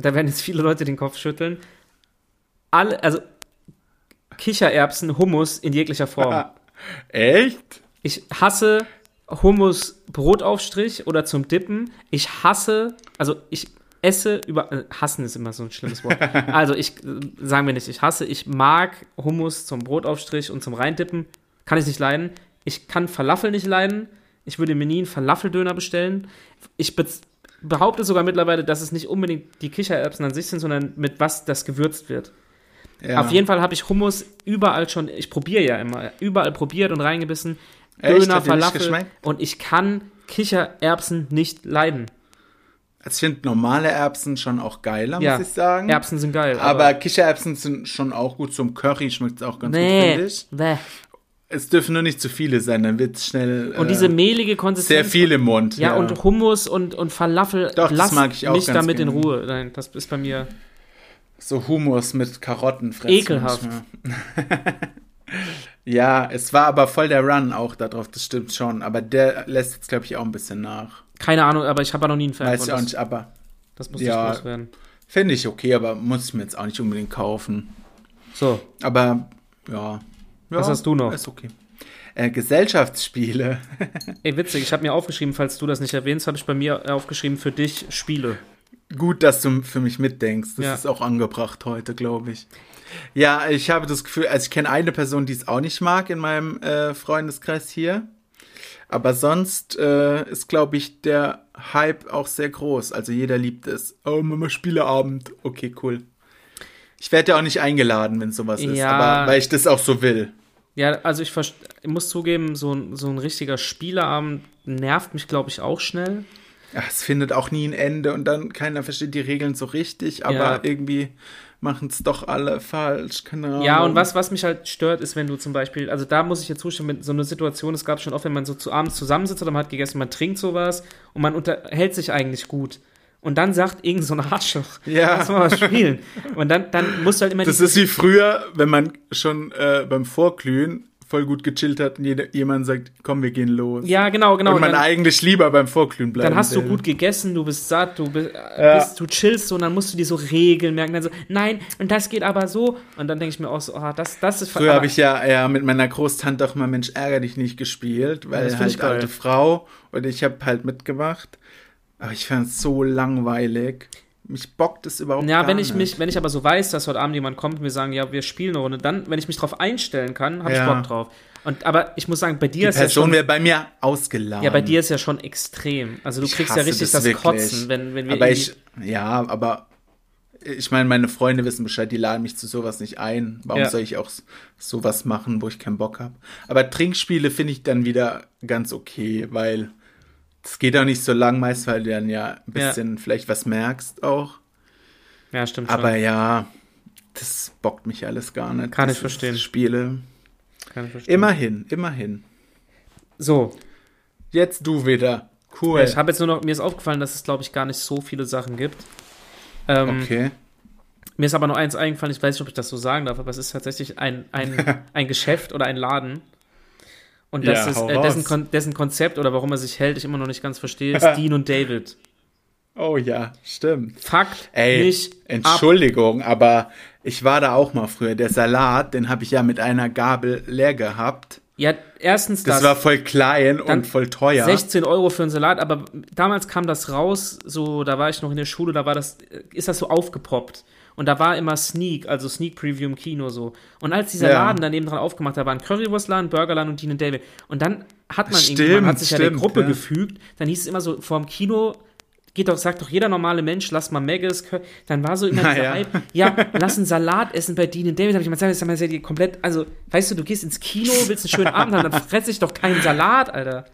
Da 0.00 0.14
werden 0.14 0.26
jetzt 0.26 0.42
viele 0.42 0.62
Leute 0.62 0.84
den 0.84 0.96
Kopf 0.96 1.16
schütteln. 1.16 1.58
Alle, 2.70 3.02
also 3.02 3.20
Kichererbsen, 4.36 5.18
Hummus 5.18 5.58
in 5.58 5.72
jeglicher 5.72 6.06
Form. 6.06 6.44
Echt? 7.08 7.82
Ich 8.02 8.22
hasse 8.32 8.86
Hummus 9.28 10.02
Brotaufstrich 10.12 11.06
oder 11.06 11.24
zum 11.24 11.48
Dippen. 11.48 11.90
Ich 12.10 12.42
hasse, 12.42 12.96
also 13.18 13.36
ich 13.50 13.66
esse 14.00 14.40
über, 14.46 14.72
äh, 14.72 14.84
hassen 15.00 15.24
ist 15.24 15.36
immer 15.36 15.52
so 15.52 15.64
ein 15.64 15.70
schlimmes 15.70 16.04
Wort. 16.04 16.18
Also 16.52 16.74
ich, 16.74 16.94
sagen 17.40 17.66
wir 17.66 17.74
nicht, 17.74 17.88
ich 17.88 18.00
hasse, 18.00 18.24
ich 18.24 18.46
mag 18.46 19.06
Hummus 19.16 19.66
zum 19.66 19.80
Brotaufstrich 19.80 20.50
und 20.50 20.62
zum 20.62 20.74
Reindippen. 20.74 21.26
Kann 21.64 21.78
ich 21.78 21.86
nicht 21.86 21.98
leiden. 21.98 22.30
Ich 22.64 22.88
kann 22.88 23.08
Falafel 23.08 23.50
nicht 23.50 23.66
leiden. 23.66 24.08
Ich 24.44 24.58
würde 24.58 24.74
mir 24.74 24.86
nie 24.86 24.98
einen 24.98 25.06
Falafeldöner 25.06 25.74
bestellen. 25.74 26.28
Ich 26.76 26.96
be 26.96 27.06
behaupte 27.62 28.04
sogar 28.04 28.22
mittlerweile, 28.22 28.64
dass 28.64 28.80
es 28.80 28.92
nicht 28.92 29.08
unbedingt 29.08 29.60
die 29.62 29.68
Kichererbsen 29.70 30.24
an 30.24 30.32
sich 30.34 30.46
sind, 30.46 30.60
sondern 30.60 30.92
mit 30.96 31.20
was 31.20 31.44
das 31.44 31.64
gewürzt 31.64 32.08
wird. 32.08 32.32
Ja. 33.00 33.20
Auf 33.20 33.30
jeden 33.30 33.46
Fall 33.46 33.60
habe 33.60 33.74
ich 33.74 33.88
Hummus 33.88 34.24
überall 34.44 34.88
schon, 34.88 35.08
ich 35.08 35.30
probiere 35.30 35.62
ja 35.62 35.76
immer, 35.76 36.10
überall 36.20 36.52
probiert 36.52 36.90
und 36.92 37.00
reingebissen. 37.00 37.58
Echt? 38.00 38.22
Döner, 38.22 38.42
Falafel. 38.42 39.06
Und 39.22 39.40
ich 39.40 39.58
kann 39.58 40.02
Kichererbsen 40.26 41.26
nicht 41.30 41.64
leiden. 41.64 42.06
Also 43.00 43.14
ich 43.14 43.20
finde 43.20 43.48
normale 43.48 43.88
Erbsen 43.88 44.36
schon 44.36 44.58
auch 44.58 44.82
geiler, 44.82 45.20
Ja, 45.20 45.38
muss 45.38 45.46
ich 45.48 45.54
sagen. 45.54 45.88
Erbsen 45.88 46.18
sind 46.18 46.32
geil. 46.32 46.58
aber, 46.58 46.92
Kichererbsen 46.94 47.54
sind 47.54 47.88
schon 47.88 48.12
auch 48.12 48.36
gut. 48.36 48.52
Zum 48.52 48.74
Curry 48.74 49.10
schmeckt 49.10 49.36
es 49.36 49.42
auch 49.42 49.58
ganz 49.58 49.74
gut, 49.74 49.80
nee, 49.80 50.12
finde 50.12 50.26
ich. 50.26 50.46
bäh. 50.50 50.76
Es 51.50 51.68
dürfen 51.70 51.94
nur 51.94 52.02
nicht 52.02 52.20
zu 52.20 52.28
viele 52.28 52.60
sein, 52.60 52.82
dann 52.82 52.98
wird 52.98 53.16
es 53.16 53.26
schnell 53.26 53.72
Und 53.76 53.86
äh, 53.86 53.88
diese 53.88 54.08
mehlige 54.10 54.54
Konsistenz. 54.56 54.88
sehr 54.88 55.04
viel 55.04 55.32
im 55.32 55.40
Mund. 55.42 55.78
Ja, 55.78 55.94
und 55.96 56.22
Hummus 56.22 56.68
und, 56.68 56.94
und 56.94 57.10
Falafel, 57.10 57.70
Doch, 57.74 57.90
das 57.90 58.12
mag 58.12 58.32
ich 58.32 58.46
auch 58.48 58.52
mich 58.54 58.66
ganz 58.66 58.76
damit 58.76 59.00
in 59.00 59.08
gerne. 59.10 59.22
Ruhe. 59.26 59.44
Nein, 59.46 59.70
das 59.72 59.86
ist 59.88 60.10
bei 60.10 60.18
mir. 60.18 60.46
so 61.38 61.66
Hummus 61.66 62.12
mit 62.12 62.42
Karotten 62.42 62.92
fressen. 62.92 63.14
Ekelhaft. 63.16 63.66
ja, 65.84 66.28
es 66.30 66.52
war 66.52 66.66
aber 66.66 66.86
voll 66.86 67.08
der 67.08 67.22
Run 67.22 67.52
auch 67.52 67.74
darauf, 67.74 68.08
das 68.08 68.24
stimmt 68.24 68.52
schon. 68.52 68.82
Aber 68.82 69.00
der 69.00 69.44
lässt 69.46 69.74
jetzt, 69.74 69.88
glaube 69.88 70.04
ich, 70.04 70.16
auch 70.16 70.24
ein 70.24 70.32
bisschen 70.32 70.60
nach. 70.60 71.02
Keine 71.18 71.44
Ahnung, 71.44 71.62
aber 71.64 71.82
ich 71.82 71.94
habe 71.94 72.04
ja 72.04 72.08
noch 72.08 72.16
nie 72.16 72.24
einen 72.24 72.34
Fan 72.34 72.46
Weiß 72.46 72.66
ich 72.66 72.72
auch 72.72 72.80
nicht, 72.80 72.96
aber 72.96 73.32
das 73.74 73.90
muss 73.90 74.00
Ja. 74.02 74.28
nicht 74.28 74.36
loswerden. 74.38 74.68
finde 75.06 75.34
ich 75.34 75.46
okay, 75.48 75.74
aber 75.74 75.94
muss 75.94 76.26
ich 76.26 76.34
mir 76.34 76.42
jetzt 76.42 76.58
auch 76.58 76.66
nicht 76.66 76.78
unbedingt 76.78 77.10
kaufen. 77.10 77.70
So, 78.34 78.60
Aber 78.82 79.28
ja. 79.72 80.00
Ja 80.50 80.58
Was 80.58 80.68
hast 80.68 80.86
du 80.86 80.94
noch? 80.94 81.12
Ist 81.12 81.28
okay. 81.28 81.48
Äh, 82.14 82.30
Gesellschaftsspiele. 82.30 83.58
ey, 84.22 84.36
witzig, 84.36 84.62
ich 84.62 84.72
habe 84.72 84.82
mir 84.82 84.92
aufgeschrieben, 84.92 85.34
falls 85.34 85.58
du 85.58 85.66
das 85.66 85.80
nicht 85.80 85.94
erwähnst, 85.94 86.26
habe 86.26 86.36
ich 86.36 86.44
bei 86.44 86.54
mir 86.54 86.90
aufgeschrieben 86.92 87.38
für 87.38 87.52
dich 87.52 87.86
Spiele. 87.90 88.38
Gut, 88.96 89.22
dass 89.22 89.42
du 89.42 89.62
für 89.62 89.80
mich 89.80 89.98
mitdenkst. 89.98 90.50
Das 90.56 90.64
Ja. 90.64 90.74
ist 90.74 90.86
auch 90.86 91.00
angebracht 91.00 91.64
heute, 91.64 91.94
glaube 91.94 92.32
ich. 92.32 92.46
Ja, 93.14 93.48
ich 93.50 93.68
habe 93.70 93.86
das 93.86 94.02
Gefühl, 94.02 94.26
also 94.28 94.44
ich 94.44 94.50
kenne 94.50 94.70
eine 94.70 94.92
Person, 94.92 95.26
die 95.26 95.34
es 95.34 95.46
auch 95.46 95.60
nicht 95.60 95.80
mag 95.82 96.08
in 96.10 96.18
meinem 96.18 96.56
äh, 96.62 96.94
Freundeskreis 96.94 97.68
hier. 97.68 98.08
Aber 98.88 99.12
sonst 99.12 99.78
äh, 99.78 100.26
ist, 100.30 100.48
glaube 100.48 100.78
ich, 100.78 101.02
der 101.02 101.44
Hype 101.74 102.10
auch 102.10 102.26
sehr 102.26 102.48
groß. 102.48 102.92
Also 102.92 103.12
jeder 103.12 103.36
liebt 103.36 103.66
es. 103.66 103.98
Oh, 104.06 104.22
Mama, 104.22 104.48
Spieleabend. 104.48 105.32
Okay, 105.42 105.74
cool. 105.82 105.98
Ich 106.98 107.12
werde 107.12 107.32
ja 107.32 107.38
auch 107.38 107.42
nicht 107.42 107.60
eingeladen, 107.60 108.20
wenn 108.22 108.32
sowas 108.32 108.60
ist, 108.62 108.76
Ja. 108.78 108.90
aber 108.92 109.30
weil 109.30 109.38
ich 109.38 109.50
das 109.50 109.66
auch 109.66 109.78
so 109.78 110.00
will. 110.00 110.32
Ja, 110.78 111.00
also 111.02 111.24
ich, 111.24 111.36
ich 111.36 111.88
muss 111.88 112.08
zugeben, 112.08 112.54
so 112.54 112.72
ein, 112.72 112.94
so 112.94 113.08
ein 113.08 113.18
richtiger 113.18 113.58
Spieleabend 113.58 114.44
nervt 114.64 115.12
mich, 115.12 115.26
glaube 115.26 115.50
ich, 115.50 115.60
auch 115.60 115.80
schnell. 115.80 116.22
Ja, 116.72 116.84
es 116.88 117.02
findet 117.02 117.32
auch 117.32 117.50
nie 117.50 117.66
ein 117.66 117.72
Ende 117.72 118.12
und 118.14 118.26
dann 118.26 118.52
keiner 118.52 118.84
versteht 118.84 119.12
die 119.12 119.20
Regeln 119.20 119.56
so 119.56 119.64
richtig, 119.64 120.24
aber 120.24 120.36
Ja. 120.36 120.60
irgendwie 120.62 121.08
machen 121.60 121.88
es 121.88 121.98
doch 121.98 122.28
alle 122.28 122.60
falsch. 122.60 123.24
Keine 123.24 123.48
Ahnung. 123.48 123.62
Ja, 123.62 123.82
und 123.82 123.96
was, 123.96 124.14
was 124.14 124.30
mich 124.30 124.44
halt 124.44 124.68
stört, 124.68 125.00
ist, 125.00 125.16
wenn 125.16 125.26
du 125.26 125.34
zum 125.34 125.52
Beispiel, 125.52 125.90
also 125.90 126.04
da 126.04 126.22
muss 126.22 126.42
ich 126.42 126.48
jetzt 126.48 126.60
zustimmen, 126.60 126.98
mit 126.98 127.04
so 127.04 127.10
einer 127.10 127.24
Situation, 127.24 127.74
es 127.74 127.84
gab 127.84 128.00
schon 128.00 128.12
oft, 128.12 128.24
wenn 128.24 128.32
man 128.32 128.46
so 128.46 128.54
zu 128.54 128.70
abends 128.70 128.94
zusammensitzt 128.94 129.42
oder 129.42 129.50
man 129.50 129.64
hat 129.64 129.70
gegessen, 129.70 129.98
man 129.98 130.10
trinkt 130.10 130.38
sowas 130.38 130.84
und 131.12 131.22
man 131.22 131.34
unterhält 131.34 131.96
sich 131.96 132.12
eigentlich 132.12 132.46
gut. 132.46 132.78
Und 133.20 133.36
dann 133.36 133.52
sagt 133.52 133.84
irgend 133.84 134.04
so 134.04 134.14
ein 134.14 134.20
Arschloch, 134.20 134.78
Ja. 134.86 135.16
lass 135.18 135.28
mal 135.28 135.40
was 135.50 135.58
spielen. 135.58 135.98
Und 136.36 136.48
dann, 136.50 136.70
dann 136.70 137.02
musst 137.02 137.20
du 137.20 137.24
halt 137.24 137.32
immer 137.32 137.44
Das 137.44 137.60
ist 137.60 137.76
wie 137.76 137.86
früher, 137.86 138.44
wenn 138.54 138.68
man 138.68 138.92
schon 139.10 139.52
äh, 139.52 139.84
beim 139.88 140.04
Vorglühen 140.04 140.84
voll 141.08 141.24
gut 141.24 141.42
gechillt 141.42 141.80
hat 141.80 141.98
und 141.98 142.04
jeder, 142.04 142.32
jemand 142.34 142.66
sagt, 142.66 142.92
komm, 143.02 143.22
wir 143.22 143.30
gehen 143.30 143.48
los. 143.48 143.88
Ja, 143.88 144.10
genau, 144.10 144.36
genau. 144.36 144.54
und 144.54 144.60
man 144.60 144.72
dann, 144.72 144.80
eigentlich 144.82 145.22
lieber 145.22 145.50
beim 145.50 145.66
Vorglühen 145.66 146.12
bleiben 146.12 146.28
dann 146.28 146.38
hast 146.38 146.54
du 146.54 146.60
gut 146.60 146.84
gegessen, 146.84 147.34
du 147.34 147.44
bist 147.44 147.66
satt, 147.66 147.98
du 147.98 148.10
bist, 148.10 148.30
Ja. 148.34 148.76
bist 148.76 149.00
du 149.00 149.06
chillst 149.06 149.48
so 149.48 149.54
und 149.54 149.62
dann 149.62 149.72
musst 149.72 149.92
du 149.92 149.96
dir 149.96 150.04
so 150.04 150.16
Regeln 150.16 150.74
merken, 150.74 150.92
dann 150.92 151.02
so, 151.02 151.10
nein, 151.28 151.60
und 151.78 151.90
das 151.90 152.10
geht 152.10 152.22
aber 152.22 152.46
so. 152.46 152.76
Und 152.98 153.08
dann 153.08 153.18
denke 153.18 153.30
ich 153.34 153.40
mir 153.40 153.48
auch 153.48 153.60
so, 153.62 153.74
oh, 153.74 153.90
das, 153.96 154.20
das 154.20 154.42
ist 154.42 154.50
Früher 154.50 154.74
habe 154.74 154.84
ich 154.84 154.98
ja, 154.98 155.26
ja 155.26 155.48
mit 155.48 155.64
meiner 155.64 155.88
Großtante 155.88 156.44
auch 156.44 156.54
mal 156.54 156.66
Mensch 156.66 156.90
ärger 156.94 157.20
dich 157.20 157.38
nicht 157.38 157.56
gespielt, 157.56 158.30
weil 158.30 158.54
halt 158.56 158.80
alte 158.84 159.08
Frau 159.08 159.66
und 159.92 160.04
ich 160.04 160.22
habe 160.22 160.36
halt 160.44 160.66
mitgemacht. 160.66 161.38
Aber 161.98 162.12
ich 162.12 162.26
fand 162.26 162.46
es 162.48 162.60
so 162.60 162.82
langweilig. 162.82 163.88
Mich 164.24 164.56
bockt 164.56 164.84
es 164.86 165.00
überhaupt 165.00 165.28
Ja, 165.28 165.40
gar 165.40 165.48
wenn 165.48 165.58
ich 165.58 165.68
nicht. 165.68 165.76
mich, 165.76 165.98
wenn 165.98 166.08
ich 166.08 166.18
aber 166.18 166.28
so 166.28 166.44
weiß, 166.44 166.70
dass 166.70 166.86
heute 166.86 167.00
Abend 167.00 167.14
jemand 167.14 167.36
kommt 167.38 167.56
und 167.56 167.62
wir 167.62 167.70
sagen, 167.70 167.92
ja, 167.94 168.12
wir 168.12 168.20
spielen 168.22 168.50
eine 168.54 168.58
Runde, 168.62 168.78
dann, 168.78 169.08
wenn 169.08 169.18
ich 169.18 169.26
mich 169.26 169.38
drauf 169.38 169.58
einstellen 169.58 170.12
kann, 170.12 170.42
habe 170.42 170.52
ich 170.52 170.58
Ja. 170.58 170.74
Bock 170.74 170.82
drauf. 170.86 171.08
Und 171.44 171.64
aber 171.64 171.92
ich 171.96 172.08
muss 172.08 172.20
sagen, 172.20 172.38
bei 172.38 172.48
dir 172.48 172.62
Die 172.62 172.66
ist 172.68 172.74
ja 172.74 172.82
Person 172.82 173.04
schon, 173.04 173.12
wäre 173.12 173.24
bei 173.24 173.40
mir 173.40 173.66
ausgeladen. 173.80 174.44
ja, 174.44 174.50
bei 174.50 174.60
dir 174.60 174.80
ist 174.80 174.90
ja 174.90 174.98
schon 174.98 175.18
extrem. 175.20 175.98
Also 176.04 176.20
du 176.20 176.26
Ich 176.26 176.34
kriegst 176.34 176.54
ja 176.54 176.62
richtig 176.62 176.90
das 176.90 177.02
das. 177.04 177.14
Kotzen, 177.14 177.68
wenn, 177.68 177.94
wenn 177.94 178.06
wir 178.06 178.12
aber 178.14 178.30
ich, 178.30 178.54
ja, 178.82 179.26
aber 179.26 179.66
ich 180.42 180.70
meine, 180.70 180.88
meine 180.88 181.08
Freunde 181.08 181.44
wissen 181.46 181.64
Bescheid, 181.64 181.90
die 181.90 181.96
laden 181.96 182.22
mich 182.22 182.36
zu 182.36 182.46
sowas 182.46 182.80
nicht 182.80 182.98
ein. 182.98 183.40
Warum 183.44 183.62
Ja. 183.62 183.70
soll 183.70 183.80
ich 183.80 183.96
auch 183.96 184.10
sowas 184.58 185.04
machen, 185.06 185.40
wo 185.40 185.48
ich 185.48 185.58
keinen 185.58 185.78
Bock 185.78 186.00
habe? 186.00 186.14
Aber 186.48 186.68
Trinkspiele 186.68 187.30
finde 187.30 187.52
ich 187.54 187.62
dann 187.62 187.84
wieder 187.86 188.24
ganz 188.46 188.72
okay, 188.74 189.26
weil 189.30 189.70
es 190.42 190.58
geht 190.58 190.76
auch 190.76 190.84
nicht 190.84 191.02
so 191.02 191.12
lang, 191.12 191.40
meist 191.40 191.66
weil 191.66 191.82
du 191.82 191.90
dann 191.90 192.08
ja 192.08 192.32
ein 192.46 192.52
Ja. 192.54 192.68
bisschen 192.68 192.98
vielleicht 192.98 193.28
was 193.28 193.46
merkst 193.46 194.02
auch. 194.02 194.34
ja, 195.32 195.46
stimmt 195.46 195.68
schon. 195.70 195.78
Aber 195.78 195.96
ja, 195.96 196.46
das 197.14 197.52
bockt 197.62 197.86
mich 197.86 198.06
alles 198.06 198.32
gar 198.32 198.54
nicht. 198.54 198.72
Kann 198.72 198.88
das 198.88 198.96
ich 198.96 199.00
verstehen. 199.00 199.36
Spiele. 199.38 199.98
Kann 200.72 200.86
ich 200.86 200.92
verstehen. 200.92 201.14
Immerhin, 201.14 201.66
immerhin. 201.68 202.24
So, 203.18 203.56
Jetzt 204.30 204.66
du 204.66 204.84
wieder. 204.84 205.30
Cool. 205.62 205.80
ich 205.80 205.96
habe 205.96 206.10
jetzt 206.12 206.18
nur 206.18 206.26
noch, 206.28 206.42
mir 206.44 206.52
ist 206.52 206.60
aufgefallen, 206.60 207.00
dass 207.00 207.14
es, 207.14 207.22
glaube 207.24 207.42
ich, 207.42 207.52
gar 207.52 207.64
nicht 207.64 207.78
so 207.78 208.00
viele 208.02 208.26
Sachen 208.26 208.56
gibt. 208.58 208.76
Ähm, 209.66 210.02
okay. 210.02 210.30
Mir 211.16 211.26
ist 211.26 211.34
aber 211.34 211.46
noch 211.46 211.56
eins 211.56 211.74
eingefallen, 211.74 212.14
ich 212.14 212.22
weiß 212.22 212.34
nicht, 212.34 212.42
ob 212.42 212.48
ich 212.48 212.54
das 212.54 212.68
so 212.68 212.76
sagen 212.76 213.06
darf, 213.06 213.18
aber 213.18 213.30
es 213.30 213.38
ist 213.38 213.50
tatsächlich 213.52 213.98
ein, 213.98 214.26
ein, 214.32 214.84
ein 214.92 215.08
Geschäft 215.08 215.52
oder 215.54 215.64
ein 215.66 215.76
Laden. 215.76 216.20
Und 217.30 217.46
das 217.46 217.66
Ja, 217.66 217.70
ist, 217.70 217.90
äh, 217.90 218.00
dessen. 218.00 218.24
Kon 218.24 218.50
dessen 218.50 218.74
Konzept 218.74 219.18
oder 219.18 219.32
warum 219.32 219.50
er 219.50 219.58
sich 219.58 219.78
hält, 219.78 219.98
ich 219.98 220.04
immer 220.04 220.18
noch 220.18 220.26
nicht 220.26 220.42
ganz 220.42 220.58
verstehe, 220.58 220.96
ist 220.96 221.02
Dean 221.16 221.32
und 221.32 221.48
David. 221.48 221.96
Oh 222.74 222.96
ja, 222.96 223.32
stimmt. 223.44 224.00
Fuckt 224.00 224.50
Ey, 224.52 224.84
mich 224.84 225.10
ab. 225.10 225.18
Entschuldigung, 225.26 226.22
aber 226.22 226.70
ich 227.02 227.24
war 227.24 227.40
da 227.40 227.54
auch 227.54 227.74
mal 227.74 227.88
früher. 227.88 228.14
Der 228.14 228.28
Salat, 228.28 228.94
den 228.94 229.08
habe 229.08 229.24
ich 229.24 229.32
ja 229.32 229.42
mit 229.42 229.58
einer 229.58 229.88
Gabel 229.88 230.44
leer 230.46 230.74
gehabt. 230.74 231.40
Ja, 231.56 231.74
erstens 231.98 232.44
Das, 232.44 232.56
das, 232.56 232.64
war 232.64 232.76
voll 232.76 232.98
klein 232.98 233.60
und 233.60 233.84
voll 233.84 234.08
teuer. 234.08 234.44
16 234.44 234.84
Euro 234.84 235.10
für 235.10 235.22
einen 235.22 235.30
Salat, 235.30 235.58
aber 235.58 235.86
damals 236.14 236.46
kam 236.46 236.68
das 236.68 236.92
raus, 236.92 237.40
so, 237.44 237.82
da 237.82 237.98
war 237.98 238.08
ich 238.10 238.22
noch 238.22 238.30
in 238.30 238.36
der 238.36 238.44
Schule, 238.44 238.72
da 238.72 238.86
war 238.86 238.94
das, 238.94 239.18
äh, 239.30 239.42
ist 239.52 239.66
das 239.66 239.78
so 239.78 239.88
aufgepoppt. 239.88 240.64
Und 240.98 241.06
da 241.06 241.20
war 241.20 241.36
immer 241.36 241.56
Sneak, 241.56 242.08
also 242.08 242.28
Sneak 242.28 242.56
Preview 242.56 242.88
im 242.88 242.96
Kino 242.96 243.28
so. 243.28 243.52
Und 243.80 243.92
als 243.92 244.10
dieser 244.10 244.30
Ja. 244.30 244.46
Laden 244.46 244.60
daneben 244.60 244.84
dran 244.84 244.98
aufgemacht, 244.98 245.36
da 245.36 245.46
war 245.46 245.52
ein 245.52 245.60
Currywurstladen, 245.60 246.28
Burgerladen 246.28 246.70
und 246.70 246.82
Dean 246.82 246.90
und 246.90 247.00
David. 247.00 247.22
Und 247.46 247.62
dann 247.62 247.84
hat 248.08 248.32
man 248.32 248.40
Stimmt, 248.40 248.58
irgendwie, 248.58 248.80
man 248.80 248.86
hat 248.90 248.98
sich 248.98 249.10
ja 249.12 249.18
der 249.18 249.26
stimmt, 249.26 249.40
Gruppe 249.40 249.60
ja. 249.60 249.68
gefügt, 249.68 250.18
dann 250.38 250.48
hieß 250.48 250.62
es 250.62 250.66
immer 250.66 250.80
so, 250.80 251.00
vorm 251.00 251.26
Kino, 251.26 251.76
geht 252.34 252.48
doch, 252.48 252.56
sagt 252.56 252.82
doch 252.82 252.88
jeder 252.88 253.08
normale 253.08 253.42
Mensch, 253.42 253.70
lass 253.70 253.92
mal 253.92 254.00
Maggis, 254.00 254.42
dann 254.86 255.04
war 255.04 255.16
so 255.16 255.28
immer 255.28 255.42
Na 255.42 255.50
dieser 255.54 255.64
ja. 255.64 255.72
Hype, 255.74 256.02
ja, 256.14 256.36
lass 256.54 256.76
einen 256.78 256.86
Salat 256.86 257.32
essen 257.32 257.54
bei 257.54 257.68
Dean 257.68 257.86
und 257.86 257.96
David, 257.96 258.16
hab 258.16 258.22
ich 258.22 258.28
mal 258.28 258.34
gesagt, 258.34 258.60
das 258.60 258.80
ist 258.80 258.92
ja 258.92 258.98
komplett, 258.98 259.38
also, 259.42 259.66
weißt 259.92 260.10
du, 260.10 260.14
du 260.16 260.24
gehst 260.24 260.42
ins 260.42 260.58
Kino, 260.58 260.90
willst 261.06 261.24
einen 261.24 261.30
schönen 261.30 261.54
Abend 261.54 261.76
haben, 261.76 261.88
dann 261.88 262.02
fress 262.02 262.26
ich 262.26 262.40
doch 262.40 262.52
keinen 262.52 262.82
Salat, 262.82 263.32
Alter. 263.32 263.66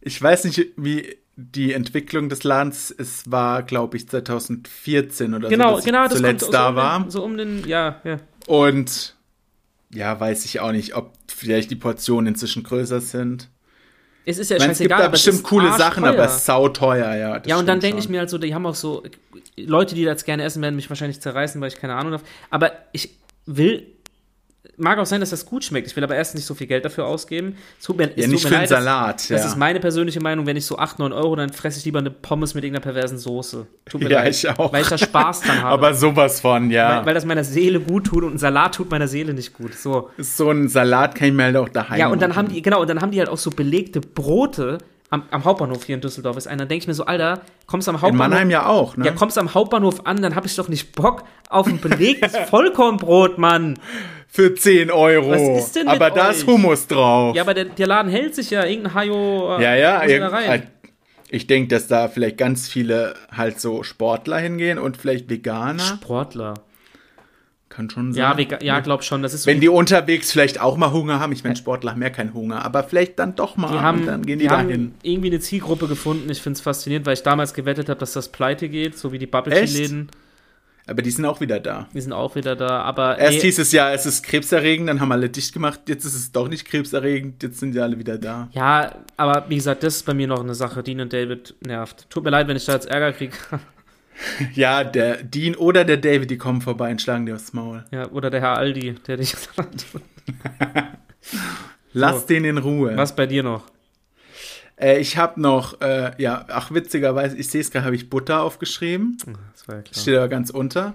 Ich 0.00 0.20
weiß 0.20 0.46
nicht, 0.46 0.66
wie 0.76 1.16
die 1.40 1.72
Entwicklung 1.72 2.28
des 2.28 2.42
Ladens, 2.42 2.90
es 2.90 3.30
war, 3.30 3.62
glaube 3.62 3.96
ich, 3.96 4.08
2014 4.08 5.34
oder 5.34 5.48
Genau, 5.48 5.78
so, 5.78 5.84
genau, 5.84 6.08
das 6.08 6.16
zuletzt 6.16 6.46
so 6.46 6.50
da 6.50 6.70
um 6.70 6.74
war. 6.74 7.00
Den, 7.00 7.10
so 7.10 7.22
um 7.22 7.36
den, 7.36 7.64
ja, 7.68 8.00
ja. 8.02 8.18
Und 8.48 9.14
ja, 9.94 10.18
weiß 10.18 10.44
ich 10.46 10.58
auch 10.58 10.72
nicht, 10.72 10.96
ob 10.96 11.12
vielleicht 11.28 11.70
die 11.70 11.76
Portionen 11.76 12.34
inzwischen 12.34 12.64
größer 12.64 13.00
sind. 13.00 13.48
Es 14.24 14.38
ist 14.38 14.50
ja 14.50 14.56
Ich 14.56 14.62
meine, 14.62 14.72
es 14.72 14.78
gibt 14.78 14.90
scheißegal, 14.90 15.06
da 15.06 15.12
bestimmt 15.12 15.44
coole 15.44 15.68
Sachen, 15.68 16.02
arschteuer. 16.04 16.08
aber 16.08 16.24
es 16.24 16.36
ist 16.38 16.46
sauteuer, 16.46 17.14
ja. 17.14 17.40
Ja, 17.46 17.56
und 17.56 17.66
dann 17.66 17.78
denke 17.78 18.00
ich 18.00 18.08
mir 18.08 18.18
halt 18.18 18.30
so, 18.30 18.38
die 18.38 18.52
haben 18.52 18.66
auch 18.66 18.74
so, 18.74 19.04
Leute, 19.56 19.94
die 19.94 20.04
das 20.04 20.24
gerne 20.24 20.42
essen, 20.42 20.60
werden 20.60 20.74
mich 20.74 20.90
wahrscheinlich 20.90 21.20
zerreißen, 21.20 21.60
weil 21.60 21.68
ich 21.68 21.76
keine 21.76 21.94
Ahnung 21.94 22.14
habe. 22.14 22.24
Aber 22.50 22.72
ich 22.92 23.16
will, 23.46 23.86
mag 24.76 24.98
auch 24.98 25.06
sein, 25.06 25.20
dass 25.20 25.30
das 25.30 25.44
gut 25.46 25.64
schmeckt. 25.64 25.86
Ich 25.88 25.96
will 25.96 26.04
aber 26.04 26.14
erst 26.14 26.34
nicht 26.34 26.44
so 26.44 26.54
viel 26.54 26.66
Geld 26.66 26.84
dafür 26.84 27.06
ausgeben. 27.06 27.56
Es 27.78 27.84
tut 27.86 27.96
mir, 27.96 28.04
Ja, 28.04 28.24
tut 28.24 28.32
nicht 28.32 28.44
mir 28.44 28.48
für 28.48 28.54
leid, 28.54 28.62
das- 28.64 28.68
Salat, 28.70 29.14
Das 29.14 29.28
ja. 29.28 29.36
ist 29.46 29.56
meine 29.56 29.80
persönliche 29.80 30.20
Meinung. 30.20 30.46
Wenn 30.46 30.56
ich 30.56 30.66
so 30.66 30.78
8, 30.78 30.98
9 30.98 31.12
Euro, 31.12 31.34
dann 31.36 31.52
fresse 31.52 31.78
ich 31.78 31.84
lieber 31.84 31.98
eine 31.98 32.10
Pommes 32.10 32.54
mit 32.54 32.64
irgendeiner 32.64 32.82
perversen 32.82 33.18
Soße. 33.18 33.66
Tut 33.86 34.00
mir 34.02 34.10
Ja, 34.10 34.20
leid. 34.20 34.30
ich 34.34 34.48
auch. 34.48 34.72
Weil 34.72 34.82
ich 34.82 34.88
da 34.88 34.98
Spaß 34.98 35.40
dran 35.42 35.62
habe. 35.62 35.72
Aber 35.72 35.94
sowas 35.94 36.40
von, 36.40 36.70
ja. 36.70 36.98
weil, 37.00 37.06
weil 37.06 37.14
das 37.14 37.24
meiner 37.24 37.44
Seele 37.44 37.80
gut 37.80 38.06
tut 38.06 38.22
und 38.24 38.34
ein 38.34 38.38
Salat 38.38 38.74
tut 38.76 38.90
meiner 38.90 39.08
Seele 39.08 39.34
nicht 39.34 39.52
gut. 39.54 39.74
So. 39.74 40.10
so 40.18 40.50
ein 40.50 40.68
Salat 40.68 41.14
kann 41.14 41.28
ich 41.28 41.34
mir 41.34 41.44
halt 41.44 41.56
auch 41.56 41.68
daheim 41.68 41.98
Ja, 41.98 42.08
und 42.08 42.20
dann 42.22 42.30
machen. 42.30 42.46
haben 42.46 42.54
die, 42.54 42.62
genau, 42.62 42.80
und 42.80 42.88
dann 42.90 43.00
haben 43.00 43.10
die 43.10 43.18
halt 43.18 43.28
auch 43.28 43.38
so 43.38 43.50
belegte 43.50 44.00
Brote 44.00 44.78
Am, 45.10 45.22
am 45.30 45.42
Hauptbahnhof 45.44 45.84
hier 45.84 45.94
in 45.94 46.02
Düsseldorf 46.02 46.36
ist 46.36 46.46
einer. 46.46 46.58
Dann 46.58 46.68
denke 46.68 46.82
ich 46.82 46.86
mir 46.86 46.92
so, 46.92 47.06
Alter, 47.06 47.40
kommst 47.66 47.88
am 47.88 47.94
Hauptbahnhof. 48.02 48.12
In 48.26 48.30
Mannheim 48.30 48.50
ja 48.50 48.66
auch, 48.66 48.96
ne? 48.98 49.06
Ja, 49.06 49.12
kommst 49.12 49.38
am 49.38 49.54
Hauptbahnhof 49.54 50.04
an, 50.04 50.20
dann 50.20 50.34
habe 50.34 50.46
ich 50.46 50.54
doch 50.54 50.68
nicht 50.68 50.92
Bock 50.94 51.24
auf 51.48 51.66
ein 51.66 51.80
belegtes 51.80 52.36
Vollkornbrot, 52.50 53.38
Mann. 53.38 53.78
Für 54.30 54.54
10 54.54 54.90
Euro. 54.90 55.30
Was 55.30 55.64
ist 55.66 55.76
denn 55.76 55.86
mit 55.86 55.94
aber 55.94 56.10
da 56.10 56.28
euch? 56.28 56.36
ist 56.36 56.46
Hummus 56.46 56.86
drauf. 56.86 57.34
Ja, 57.34 57.42
aber 57.42 57.54
der, 57.54 57.64
der 57.64 57.86
Laden 57.86 58.10
hält 58.10 58.34
sich 58.34 58.50
ja. 58.50 58.64
Irgendein 58.64 58.94
Hajo. 58.94 59.56
äh, 59.58 59.62
Ja, 59.62 59.74
ja, 59.74 60.18
da 60.18 60.28
rein. 60.28 60.48
halt, 60.48 60.62
ich 61.30 61.46
denke, 61.46 61.68
dass 61.68 61.88
da 61.88 62.08
vielleicht 62.08 62.36
ganz 62.38 62.68
viele 62.68 63.14
halt 63.32 63.60
so 63.60 63.82
Sportler 63.82 64.38
hingehen 64.38 64.78
und 64.78 64.96
vielleicht 64.96 65.28
Veganer. 65.30 65.82
Sportler. 65.82 66.54
Kann 67.70 67.90
schon 67.90 68.12
sein. 68.12 68.20
Ja, 68.22 68.36
vega- 68.38 68.62
ja, 68.62 68.80
glaub 68.80 69.04
schon. 69.04 69.22
Das 69.22 69.34
ist 69.34 69.42
so 69.42 69.50
Wenn 69.50 69.60
die 69.60 69.68
unterwegs 69.68 70.32
vielleicht 70.32 70.60
auch 70.60 70.76
mal 70.78 70.90
Hunger 70.90 71.20
haben. 71.20 71.32
Ich 71.32 71.44
meine, 71.44 71.54
Sportler 71.56 71.92
haben 71.92 72.02
ja 72.02 72.08
keinen 72.10 72.32
Hunger, 72.32 72.64
aber 72.64 72.82
vielleicht 72.82 73.18
dann 73.18 73.34
doch 73.36 73.56
mal. 73.56 73.70
Die 73.70 73.78
haben, 73.78 74.00
und 74.00 74.06
dann 74.06 74.22
gehen 74.26 74.38
die, 74.38 74.44
die 74.44 74.48
da 74.48 74.58
haben 74.58 74.68
hin. 74.70 74.94
irgendwie 75.02 75.28
eine 75.28 75.40
Zielgruppe 75.40 75.86
gefunden. 75.86 76.30
Ich 76.30 76.40
finde 76.40 76.56
es 76.56 76.60
faszinierend, 76.62 77.06
weil 77.06 77.12
ich 77.14 77.22
damals 77.22 77.52
gewettet 77.54 77.88
habe, 77.90 78.00
dass 78.00 78.14
das 78.14 78.30
pleite 78.30 78.68
geht, 78.70 78.96
so 78.96 79.12
wie 79.12 79.18
die 79.18 79.26
Bubble 79.26 79.54
Echt? 79.54 79.74
Tea 79.74 79.82
Läden. 79.82 80.10
Aber 80.88 81.02
die 81.02 81.10
sind 81.10 81.24
auch 81.26 81.40
wieder 81.40 81.60
da. 81.60 81.86
Die 81.92 82.00
sind 82.00 82.12
auch 82.12 82.34
wieder 82.34 82.56
da. 82.56 82.80
Aber 82.82 83.18
Erst 83.18 83.34
nee, 83.36 83.40
hieß 83.42 83.58
es 83.58 83.72
ja, 83.72 83.92
es 83.92 84.06
ist 84.06 84.22
krebserregend, 84.22 84.88
dann 84.88 85.00
haben 85.00 85.12
alle 85.12 85.28
dicht 85.28 85.52
gemacht. 85.52 85.80
Jetzt 85.88 86.04
ist 86.04 86.14
es 86.14 86.32
doch 86.32 86.48
nicht 86.48 86.64
krebserregend, 86.66 87.42
jetzt 87.42 87.60
sind 87.60 87.74
sie 87.74 87.80
alle 87.80 87.98
wieder 87.98 88.18
da. 88.18 88.48
ja, 88.52 88.94
aber 89.16 89.44
wie 89.48 89.56
gesagt, 89.56 89.82
das 89.82 89.96
ist 89.96 90.06
bei 90.06 90.14
mir 90.14 90.26
noch 90.26 90.40
eine 90.40 90.54
Sache. 90.54 90.82
Dean 90.82 91.00
und 91.00 91.12
David 91.12 91.54
nervt. 91.60 92.08
Tut 92.10 92.24
mir 92.24 92.30
leid, 92.30 92.48
wenn 92.48 92.56
ich 92.56 92.64
da 92.64 92.72
jetzt 92.72 92.88
Ärger 92.88 93.12
kriege. 93.12 93.36
Ja, 94.52 94.82
der 94.82 95.22
Dean 95.22 95.54
oder 95.54 95.84
der 95.84 95.96
David, 95.96 96.28
die 96.28 96.38
kommen 96.38 96.60
vorbei 96.60 96.90
und 96.90 97.00
schlagen 97.00 97.24
dir 97.24 97.36
aufs 97.36 97.52
Maul. 97.52 97.84
ja, 97.92 98.10
oder 98.10 98.30
der 98.30 98.40
Herr 98.40 98.58
Aldi, 98.58 98.96
der 99.06 99.16
dich. 99.18 99.32
Lass 101.92 102.22
So. 102.22 102.26
den 102.26 102.44
in 102.44 102.58
Ruhe. 102.58 102.96
Was 102.96 103.14
bei 103.14 103.26
dir 103.26 103.44
noch? 103.44 103.62
Äh, 104.80 104.98
ich 105.00 105.16
habe 105.16 105.40
noch, 105.40 105.80
äh, 105.80 106.12
ja, 106.18 106.44
ach 106.48 106.72
witzigerweise, 106.72 107.36
ich 107.36 107.48
sehe 107.48 107.60
es 107.60 107.70
gerade, 107.70 107.84
habe 107.84 107.96
ich 107.96 108.08
Butter 108.10 108.42
aufgeschrieben. 108.42 109.16
Das 109.52 109.68
war 109.68 109.76
ja 109.76 109.82
klar. 109.82 110.00
Steht 110.00 110.16
aber 110.16 110.28
ganz 110.28 110.50
unter. 110.50 110.94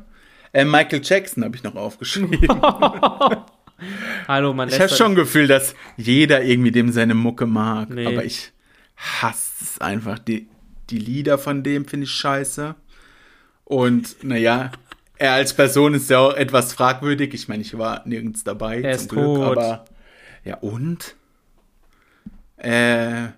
Äh, 0.54 0.66
Michael 0.66 1.02
Jackson 1.04 1.44
habe 1.44 1.56
ich 1.56 1.64
noch 1.64 1.76
aufgeschrieben. 1.76 2.40
Hallo, 4.28 4.54
man 4.54 4.70
ich 4.70 4.80
habe 4.80 4.90
schon 4.90 5.16
Gefühl, 5.16 5.48
dass 5.48 5.76
jeder 5.98 6.44
irgendwie 6.44 6.72
dem 6.72 6.92
seine 6.92 7.16
Mucke 7.16 7.46
mag. 7.46 7.90
Nee. 7.90 8.06
Aber 8.06 8.24
ich 8.24 8.52
hasse 8.96 9.64
es 9.64 9.82
einfach. 9.82 10.20
Die, 10.20 10.48
die 10.90 11.00
Lieder 11.00 11.38
von 11.38 11.64
dem 11.64 11.86
finde 11.86 12.06
ich 12.06 12.12
scheiße. 12.12 12.76
Und 13.66 14.24
naja, 14.24 14.72
er 15.18 15.34
als 15.34 15.54
Person 15.54 15.94
ist 15.94 16.10
ja 16.10 16.20
auch 16.20 16.34
etwas 16.34 16.74
fragwürdig. 16.74 17.34
Ich 17.34 17.48
meine, 17.48 17.62
ich 17.62 17.78
war 17.78 18.04
nirgends 18.06 18.44
dabei. 18.44 18.82
Er 18.82 18.98
zum 18.98 19.08
Glück, 19.10 19.24
tot. 19.24 19.58
aber 19.58 19.86
ja, 20.44 20.58
und? 20.58 21.16
Äh, 22.58 23.30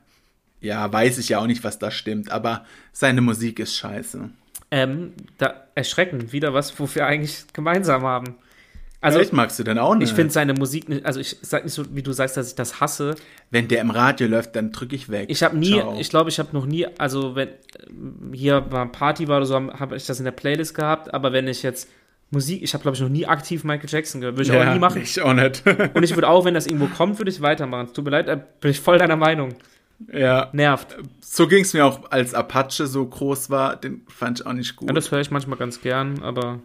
ja, 0.65 0.91
weiß 0.91 1.17
ich 1.19 1.30
ja 1.30 1.39
auch 1.39 1.47
nicht, 1.47 1.63
was 1.63 1.80
da 1.80 1.91
stimmt, 1.91 2.32
aber 2.32 2.65
seine 2.91 3.21
Musik 3.21 3.60
ist 3.60 3.75
scheiße. 3.75 4.30
Ähm, 4.71 5.13
da 5.38 5.65
erschreckend, 5.75 6.34
wieder 6.34 6.54
was, 6.54 6.78
wofür 6.80 7.04
wir 7.04 7.08
eigentlich 7.08 7.45
gemeinsam 7.54 8.04
haben. 8.04 8.36
Also, 8.99 9.19
Echt 9.19 9.34
magst 9.34 9.60
du 9.60 9.63
denn 9.63 9.78
auch 9.78 9.93
nicht? 9.93 10.10
ich 10.10 10.15
finde 10.15 10.34
seine 10.34 10.56
Musik 10.56 10.89
nicht, 10.89 11.06
also 11.06 11.19
ich 11.19 11.38
sag 11.41 11.63
nicht 11.63 11.73
so, 11.73 11.84
wie 11.95 12.01
du 12.01 12.12
sagst, 12.12 12.38
dass 12.38 12.49
ich 12.49 12.56
das 12.56 12.80
hasse. 12.80 13.13
Wenn 13.51 13.67
der 13.67 13.82
im 13.82 13.91
Radio 13.91 14.28
läuft, 14.28 14.56
dann 14.56 14.71
drücke 14.71 14.95
ich 14.95 15.10
weg. 15.10 15.28
Ich 15.30 15.43
habe 15.43 15.56
nie, 15.56 15.73
Ciao. 15.73 15.95
ich 15.99 16.10
glaube, 16.10 16.32
ich 16.32 16.39
habe 16.39 16.49
noch 16.54 16.65
nie, 16.65 16.88
also 16.97 17.36
wenn 17.36 17.49
hier 18.34 18.62
mal 18.62 18.88
Party 18.88 19.28
war 19.28 19.38
oder 19.38 19.45
so, 19.45 19.56
habe 19.56 19.80
hab 19.80 19.91
ich 19.93 20.08
das 20.08 20.17
in 20.17 20.25
der 20.25 20.32
Playlist 20.32 20.73
gehabt, 20.73 21.13
aber 21.13 21.32
wenn 21.34 21.47
ich 21.47 21.62
jetzt 21.62 21.88
Musik, 22.32 22.63
ich 22.63 22.73
habe 22.73 22.82
glaube 22.82 22.95
ich 22.95 23.01
noch 23.01 23.10
nie 23.10 23.28
aktiv 23.28 23.63
Michael 23.63 23.89
Jackson 23.89 24.21
gehört, 24.21 24.38
würde 24.38 24.51
ich 24.51 24.58
auch 24.58 24.73
nie 24.73 24.80
machen. 24.80 25.04
Ich 25.04 25.21
auch 25.21 25.34
nicht. 25.34 25.62
Und 25.93 26.01
ich 26.01 26.15
würde 26.15 26.28
auch, 26.28 26.43
wenn 26.43 26.56
das 26.56 26.65
irgendwo 26.65 26.88
kommt, 26.88 27.19
würde 27.19 27.30
ich 27.30 27.41
weitermachen. 27.41 27.93
Tut 27.93 28.06
mir 28.06 28.12
leid, 28.12 28.60
bin 28.60 28.71
ich 28.71 28.80
voll 28.80 28.97
deiner 28.97 29.17
Meinung. 29.17 29.54
Ja. 30.12 30.49
Nervt. 30.53 30.95
So 31.21 31.47
ging 31.47 31.62
es 31.63 31.73
mir 31.73 31.86
auch, 31.86 32.12
als 32.12 32.34
Apache 32.34 32.88
so 32.88 33.05
groß 33.05 33.49
war, 33.49 33.75
den 33.75 34.01
fand 34.08 34.39
ich 34.41 34.45
auch 34.45 34.53
nicht 34.53 34.75
gut. 34.75 34.89
Ja, 34.89 34.93
das 34.93 35.12
höre 35.12 35.19
ich 35.21 35.31
manchmal 35.31 35.58
ganz 35.58 35.81
gern, 35.81 36.21
aber 36.21 36.60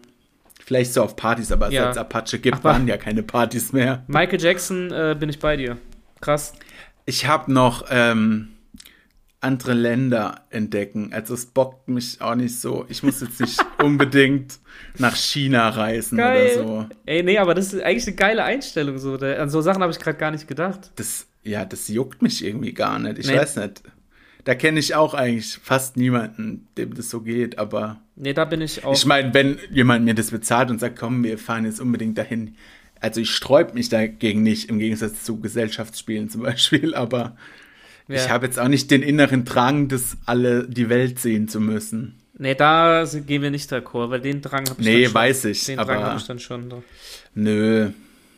Vielleicht 0.63 0.93
so 0.93 1.01
auf 1.03 1.15
Partys, 1.15 1.51
aber 1.51 1.69
Ja. 1.71 1.83
seit 1.85 1.91
es 1.93 1.97
Apache 1.97 2.39
gibt, 2.39 2.57
Aber- 2.57 2.65
waren 2.65 2.87
ja 2.87 2.95
keine 2.97 3.23
Partys 3.23 3.73
mehr. 3.73 4.03
Michael 4.07 4.39
Jackson 4.39 4.91
äh, 4.91 5.15
bin 5.19 5.27
ich 5.27 5.39
bei 5.39 5.57
dir. 5.57 5.77
Krass. 6.21 6.53
Ich 7.05 7.25
habe 7.27 7.51
noch 7.51 7.85
ähm, 7.89 8.49
andere 9.41 9.73
Länder 9.73 10.45
entdecken. 10.51 11.11
Also 11.13 11.33
es 11.33 11.47
bockt 11.47 11.87
mich 11.89 12.21
auch 12.21 12.35
nicht 12.35 12.59
so. 12.59 12.85
Ich 12.89 13.01
muss 13.01 13.21
jetzt 13.21 13.41
nicht 13.41 13.59
unbedingt 13.83 14.59
nach 14.99 15.15
China 15.15 15.69
reisen 15.69 16.19
oder 16.19 16.49
so. 16.53 16.85
Ey, 17.07 17.23
nee, 17.23 17.39
aber 17.39 17.55
das 17.55 17.73
ist 17.73 17.81
eigentlich 17.81 18.05
eine 18.07 18.15
geile 18.15 18.43
Einstellung. 18.43 18.99
So. 18.99 19.15
An 19.15 19.49
so 19.49 19.61
Sachen 19.61 19.81
habe 19.81 19.91
ich 19.91 19.99
gerade 19.99 20.17
gar 20.19 20.29
nicht 20.31 20.47
gedacht. 20.47 20.91
Das, 20.95 21.25
ja, 21.43 21.65
das 21.65 21.87
juckt 21.87 22.21
mich 22.21 22.43
irgendwie 22.45 22.73
gar 22.73 22.99
nicht. 22.99 23.19
Ich 23.19 23.27
Nee. 23.27 23.37
weiß 23.37 23.57
nicht. 23.57 23.83
Da 24.43 24.55
kenne 24.55 24.79
ich 24.79 24.95
auch 24.95 25.13
eigentlich 25.13 25.59
fast 25.61 25.97
niemanden, 25.97 26.67
dem 26.77 26.95
das 26.95 27.09
so 27.11 27.21
geht, 27.21 27.59
aber 27.59 28.01
Nee, 28.15 28.33
da 28.33 28.45
bin 28.45 28.61
ich 28.61 28.83
auch. 28.83 28.93
Ich 28.93 29.05
meine, 29.05 29.33
wenn 29.33 29.57
jemand 29.71 30.03
mir 30.05 30.15
das 30.15 30.31
bezahlt 30.31 30.69
und 30.71 30.79
sagt, 30.79 30.97
komm, 30.97 31.23
wir 31.23 31.37
fahren 31.37 31.65
jetzt 31.65 31.79
unbedingt 31.79 32.17
dahin. 32.17 32.55
Also 32.99 33.21
ich 33.21 33.31
sträub 33.31 33.73
mich 33.75 33.89
dagegen 33.89 34.41
nicht, 34.43 34.69
im 34.69 34.79
Gegensatz 34.79 35.23
zu 35.23 35.39
Gesellschaftsspielen 35.39 36.29
zum 36.29 36.41
Beispiel, 36.43 36.93
aber 36.95 37.35
ja. 38.07 38.15
ich 38.15 38.29
habe 38.29 38.45
jetzt 38.47 38.59
auch 38.59 38.67
nicht 38.67 38.89
den 38.91 39.03
inneren 39.03 39.45
Drang, 39.45 39.87
das 39.87 40.17
alle 40.25 40.67
die 40.67 40.89
Welt 40.89 41.19
sehen 41.19 41.47
zu 41.47 41.59
müssen. 41.59 42.15
Nee, 42.37 42.55
da 42.55 43.05
gehen 43.27 43.43
wir 43.43 43.51
nicht 43.51 43.71
d'accord, 43.71 44.09
weil 44.09 44.21
den 44.21 44.41
Drang 44.41 44.67
habe 44.69 44.81
ich 44.81 44.87
Nee, 44.87 45.01
dann 45.03 45.05
schon. 45.05 45.13
weiß 45.13 45.45
ich, 45.45 45.65
Den 45.65 45.77
Drang 45.77 46.03
habe 46.03 46.17
ich 46.19 46.25
dann 46.25 46.39
schon. 46.39 46.73
nö, 47.35 47.89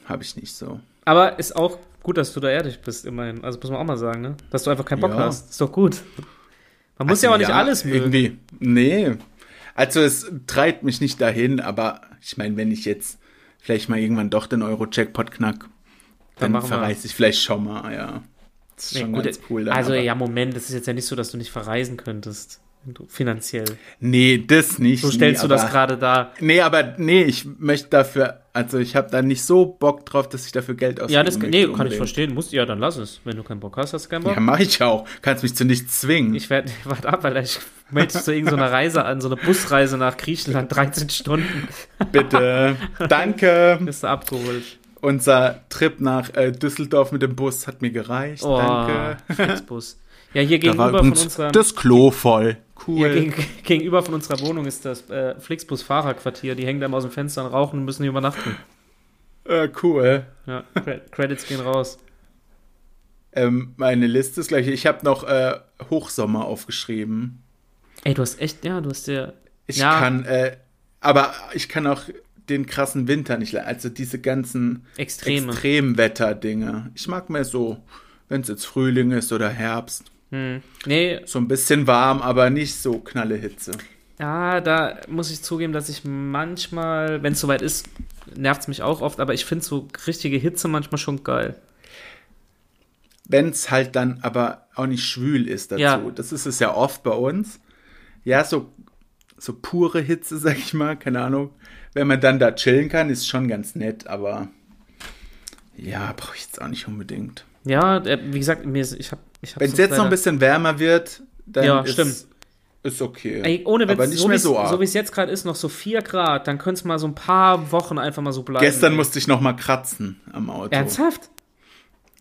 habe 0.05 0.23
ich 0.23 0.35
nicht 0.35 0.53
so. 0.53 0.79
Aber 1.05 1.39
ist 1.39 1.55
auch 1.55 1.77
gut, 2.03 2.17
dass 2.17 2.33
du 2.33 2.39
da 2.39 2.49
ehrlich 2.49 2.79
bist, 2.81 3.05
immerhin. 3.05 3.43
Also 3.43 3.57
muss 3.59 3.71
man 3.71 3.79
auch 3.79 3.85
mal 3.85 3.97
sagen, 3.97 4.21
ne? 4.21 4.35
Dass 4.51 4.63
du 4.63 4.69
einfach 4.69 4.85
keinen 4.85 4.99
Bock 5.01 5.11
Ja. 5.11 5.17
hast. 5.19 5.49
Ist 5.51 5.61
doch 5.61 5.71
gut. 5.71 6.01
Man 6.97 7.07
muss 7.07 7.17
Also 7.23 7.27
ja 7.27 7.33
auch 7.33 7.37
nicht 7.39 7.49
alles 7.49 7.85
mögen. 7.85 7.97
Irgendwie, 8.13 8.37
nee. 8.59 9.11
Also 9.75 10.01
es 10.01 10.31
treibt 10.45 10.83
mich 10.83 11.01
nicht 11.01 11.19
dahin, 11.19 11.59
aber 11.59 12.01
ich 12.21 12.37
meine, 12.37 12.55
wenn 12.57 12.71
ich 12.71 12.85
jetzt 12.85 13.17
vielleicht 13.57 13.89
mal 13.89 13.97
irgendwann 13.97 14.29
doch 14.29 14.45
den 14.45 14.61
Euro-Jackpot 14.61 15.31
knack, 15.31 15.67
dann, 16.37 16.51
wir. 16.51 16.61
verreise 16.61 17.07
ich 17.07 17.15
vielleicht 17.15 17.41
schon 17.41 17.63
mal, 17.63 17.91
ja. 17.93 18.21
Das 18.75 18.85
ist 18.85 18.93
Nee, 18.95 18.99
schon 19.01 19.11
gut, 19.13 19.23
ganz 19.23 19.39
cool. 19.49 19.65
Dann, 19.65 19.75
also 19.75 19.91
aber- 19.93 20.01
ja, 20.01 20.13
Moment, 20.15 20.55
das 20.55 20.63
ist 20.65 20.73
jetzt 20.75 20.87
ja 20.87 20.93
nicht 20.93 21.05
so, 21.05 21.15
dass 21.15 21.31
du 21.31 21.37
nicht 21.37 21.51
verreisen 21.51 21.97
könntest. 21.97 22.59
Finanziell. 23.07 23.65
Nee, 24.01 24.43
das 24.45 24.77
nicht. 24.77 25.01
So 25.01 25.09
stellst 25.09 25.41
nee, 25.41 25.47
du 25.47 25.53
das 25.53 25.61
aber- 25.61 25.71
gerade 25.71 25.97
dar. 25.97 26.33
Nee, 26.41 26.59
aber 26.61 26.95
nee, 26.97 27.23
ich 27.23 27.45
möchte 27.57 27.87
dafür, 27.89 28.41
also 28.53 28.77
ich 28.77 28.95
habe 28.95 29.09
da 29.09 29.23
nicht 29.23 29.43
so 29.43 29.65
Bock 29.65 30.05
drauf, 30.05 30.29
dass 30.29 30.45
ich 30.45 30.51
dafür 30.51 30.75
Geld 30.75 31.01
ausgebe. 31.01 31.13
Ja, 31.13 31.23
das 31.23 31.39
nee, 31.39 31.67
kann 31.67 31.87
ich 31.87 31.97
verstehen. 31.97 32.35
Musst, 32.35 32.53
ja, 32.53 32.65
dann 32.67 32.77
lass 32.77 32.97
es. 32.97 33.19
Wenn 33.23 33.35
du 33.35 33.41
keinen 33.41 33.59
Bock 33.59 33.77
hast, 33.77 33.93
hast 33.93 34.05
du 34.05 34.09
keinen 34.09 34.23
Bock. 34.23 34.35
Ja, 34.35 34.39
mache 34.39 34.61
ich 34.61 34.81
auch. 34.83 35.07
Kannst 35.23 35.41
mich 35.41 35.55
zu 35.55 35.65
nichts 35.65 36.01
zwingen. 36.01 36.35
Ich 36.35 36.51
werde, 36.51 36.71
warte 36.83 37.09
ab, 37.09 37.23
weil 37.23 37.35
ich 37.37 37.59
melde 37.89 38.13
zu 38.13 38.31
irgendeiner 38.31 38.71
Reise 38.71 39.05
an, 39.05 39.21
so 39.21 39.27
eine 39.27 39.37
Busreise 39.37 39.97
nach 39.97 40.17
Griechenland, 40.17 40.71
13 40.75 41.09
Stunden, 41.09 41.67
Bitte. 42.11 42.75
Danke. 43.09 43.79
bist 43.81 44.03
du 44.03 44.07
abgeholt. 44.07 44.77
Unser 45.01 45.61
Trip 45.69 45.99
nach 45.99 46.33
äh, 46.35 46.51
Düsseldorf 46.51 47.11
mit 47.11 47.23
dem 47.23 47.35
Bus 47.35 47.65
hat 47.67 47.81
mir 47.81 47.91
gereicht. 47.91 48.43
Oh, 48.43 48.57
Danke. 48.57 49.17
Flixbus. 49.33 49.97
Ja, 50.33 50.41
hier 50.41 50.59
Da 50.59 50.77
war 50.77 50.91
gegenüber 50.91 50.97
von 50.99 51.11
unserer, 51.23 51.51
das 51.51 51.75
Klo 51.75 52.11
voll. 52.11 52.57
Cool. 52.87 53.13
gegen, 53.13 53.33
gegenüber 53.63 54.03
von 54.03 54.15
unserer 54.15 54.39
Wohnung 54.41 54.65
ist 54.65 54.83
das 54.85 55.09
äh, 55.09 55.39
Flixbus 55.39 55.83
Fahrerquartier. 55.83 56.55
Die 56.55 56.65
hängen 56.65 56.79
da 56.79 56.87
immer 56.87 56.97
aus 56.97 57.03
dem 57.03 57.11
Fenster 57.11 57.45
und 57.45 57.51
rauchen 57.53 57.79
und 57.79 57.85
müssen 57.85 58.03
hier 58.03 58.09
übernachten. 58.11 58.55
Äh, 59.45 59.69
cool. 59.83 60.25
Ja, 60.45 60.63
Cre- 60.75 61.01
Credits 61.11 61.47
gehen 61.47 61.59
raus. 61.61 61.99
Ähm, 63.33 63.73
meine 63.77 64.07
Liste 64.07 64.41
ist 64.41 64.47
gleich. 64.49 64.67
Ich 64.67 64.85
habe 64.85 65.03
noch 65.05 65.23
äh, 65.23 65.53
Hochsommer 65.89 66.45
aufgeschrieben. 66.45 67.41
Ey, 68.03 68.13
du 68.13 68.21
hast 68.21 68.39
echt, 68.41 68.63
ja, 68.65 68.81
du 68.81 68.89
hast 68.89 69.07
dir. 69.07 69.33
Ich 69.65 69.77
Ja. 69.77 69.99
kann, 69.99 70.25
äh, 70.25 70.57
aber 70.99 71.33
ich 71.53 71.69
kann 71.69 71.87
auch 71.87 72.03
den 72.49 72.65
krassen 72.65 73.07
Winter 73.07 73.37
nicht 73.37 73.53
leiden. 73.53 73.67
Also 73.67 73.89
diese 73.89 74.19
ganzen 74.19 74.85
Extreme. 74.97 75.51
Extremwetter-Dinge. 75.53 76.91
Ich 76.95 77.07
mag 77.07 77.29
mehr 77.29 77.45
so, 77.45 77.77
wenn 78.29 78.41
es 78.41 78.49
jetzt 78.49 78.65
Frühling 78.65 79.11
ist 79.11 79.31
oder 79.31 79.49
Herbst. 79.49 80.11
Hm. 80.33 80.63
Nee, 80.87 81.21
So 81.25 81.37
ein 81.37 81.47
bisschen 81.47 81.85
warm, 81.85 82.19
aber 82.19 82.49
nicht 82.49 82.73
so 82.75 82.97
knalle 82.97 83.35
Hitze. 83.35 83.71
ja, 84.19 84.61
da 84.61 84.99
muss 85.07 85.29
ich 85.29 85.43
zugeben, 85.43 85.73
dass 85.73 85.89
ich 85.89 86.03
manchmal, 86.05 87.21
wenn 87.21 87.33
es 87.33 87.39
soweit 87.39 87.61
ist, 87.61 87.87
nervt 88.35 88.61
es 88.61 88.67
mich 88.67 88.81
auch 88.81 89.01
oft, 89.01 89.19
aber 89.19 89.35
ich 89.35 89.45
finde 89.45 89.63
so 89.63 89.87
richtige 90.07 90.37
Hitze 90.37 90.67
manchmal 90.67 90.97
schon 90.97 91.23
geil. 91.23 91.55
Wenn 93.27 93.49
es 93.49 93.69
halt 93.69 93.95
dann 93.95 94.19
aber 94.23 94.65
auch 94.73 94.87
nicht 94.87 95.03
schwül 95.05 95.47
ist 95.47 95.71
dazu. 95.71 95.81
Ja. 95.81 95.97
Das 96.15 96.31
ist 96.31 96.47
es 96.47 96.57
ja 96.57 96.73
oft 96.73 97.03
bei 97.03 97.11
uns. 97.11 97.59
Ja, 98.23 98.43
so, 98.43 98.73
so 99.37 99.53
pure 99.53 100.01
Hitze, 100.01 100.37
sag 100.39 100.57
ich 100.57 100.73
mal, 100.73 100.97
keine 100.97 101.21
Ahnung. 101.21 101.51
Wenn 101.93 102.07
man 102.07 102.19
dann 102.19 102.39
da 102.39 102.53
chillen 102.53 102.89
kann, 102.89 103.11
ist 103.11 103.27
schon 103.27 103.47
ganz 103.47 103.75
nett, 103.75 104.07
aber 104.07 104.47
ja, 105.77 106.11
brauche 106.17 106.35
ich 106.35 106.45
jetzt 106.45 106.59
auch 106.59 106.67
nicht 106.69 106.87
unbedingt. 106.87 107.45
Ja, 107.65 107.97
äh, 107.97 108.19
wie 108.33 108.39
gesagt, 108.39 108.65
mir 108.65 108.81
ich 108.81 109.11
habe 109.11 109.21
Wenn 109.57 109.71
es 109.71 109.77
jetzt 109.77 109.97
noch 109.97 110.05
ein 110.05 110.09
bisschen 110.09 110.39
wärmer 110.39 110.79
wird, 110.79 111.21
dann 111.45 111.65
Ja, 111.65 111.81
ist, 111.81 111.93
stimmt. 111.93 112.25
ist 112.83 113.01
okay. 113.01 113.41
Ey, 113.43 113.63
ohne 113.65 113.83
aber 113.83 114.03
Witz, 114.03 114.11
nicht 114.11 114.19
so 114.19 114.27
mehr 114.27 114.39
so 114.39 114.57
arg. 114.57 114.69
so 114.69 114.79
wie 114.79 114.85
es 114.85 114.93
jetzt 114.93 115.11
gerade 115.11 115.31
ist, 115.31 115.45
noch 115.45 115.55
so 115.55 115.69
4 115.69 116.01
Grad, 116.01 116.47
dann 116.47 116.57
könnte 116.57 116.79
es 116.79 116.85
mal 116.85 116.99
so 116.99 117.07
ein 117.07 117.15
paar 117.15 117.71
Wochen 117.71 117.97
einfach 117.97 118.21
mal 118.21 118.33
so 118.33 118.43
bleiben. 118.43 118.65
Gestern 118.65 118.93
ey. 118.93 118.97
musste 118.97 119.19
ich 119.19 119.27
noch 119.27 119.41
mal 119.41 119.53
kratzen 119.53 120.21
am 120.31 120.49
Auto. 120.49 120.69
Ernsthaft? 120.71 121.29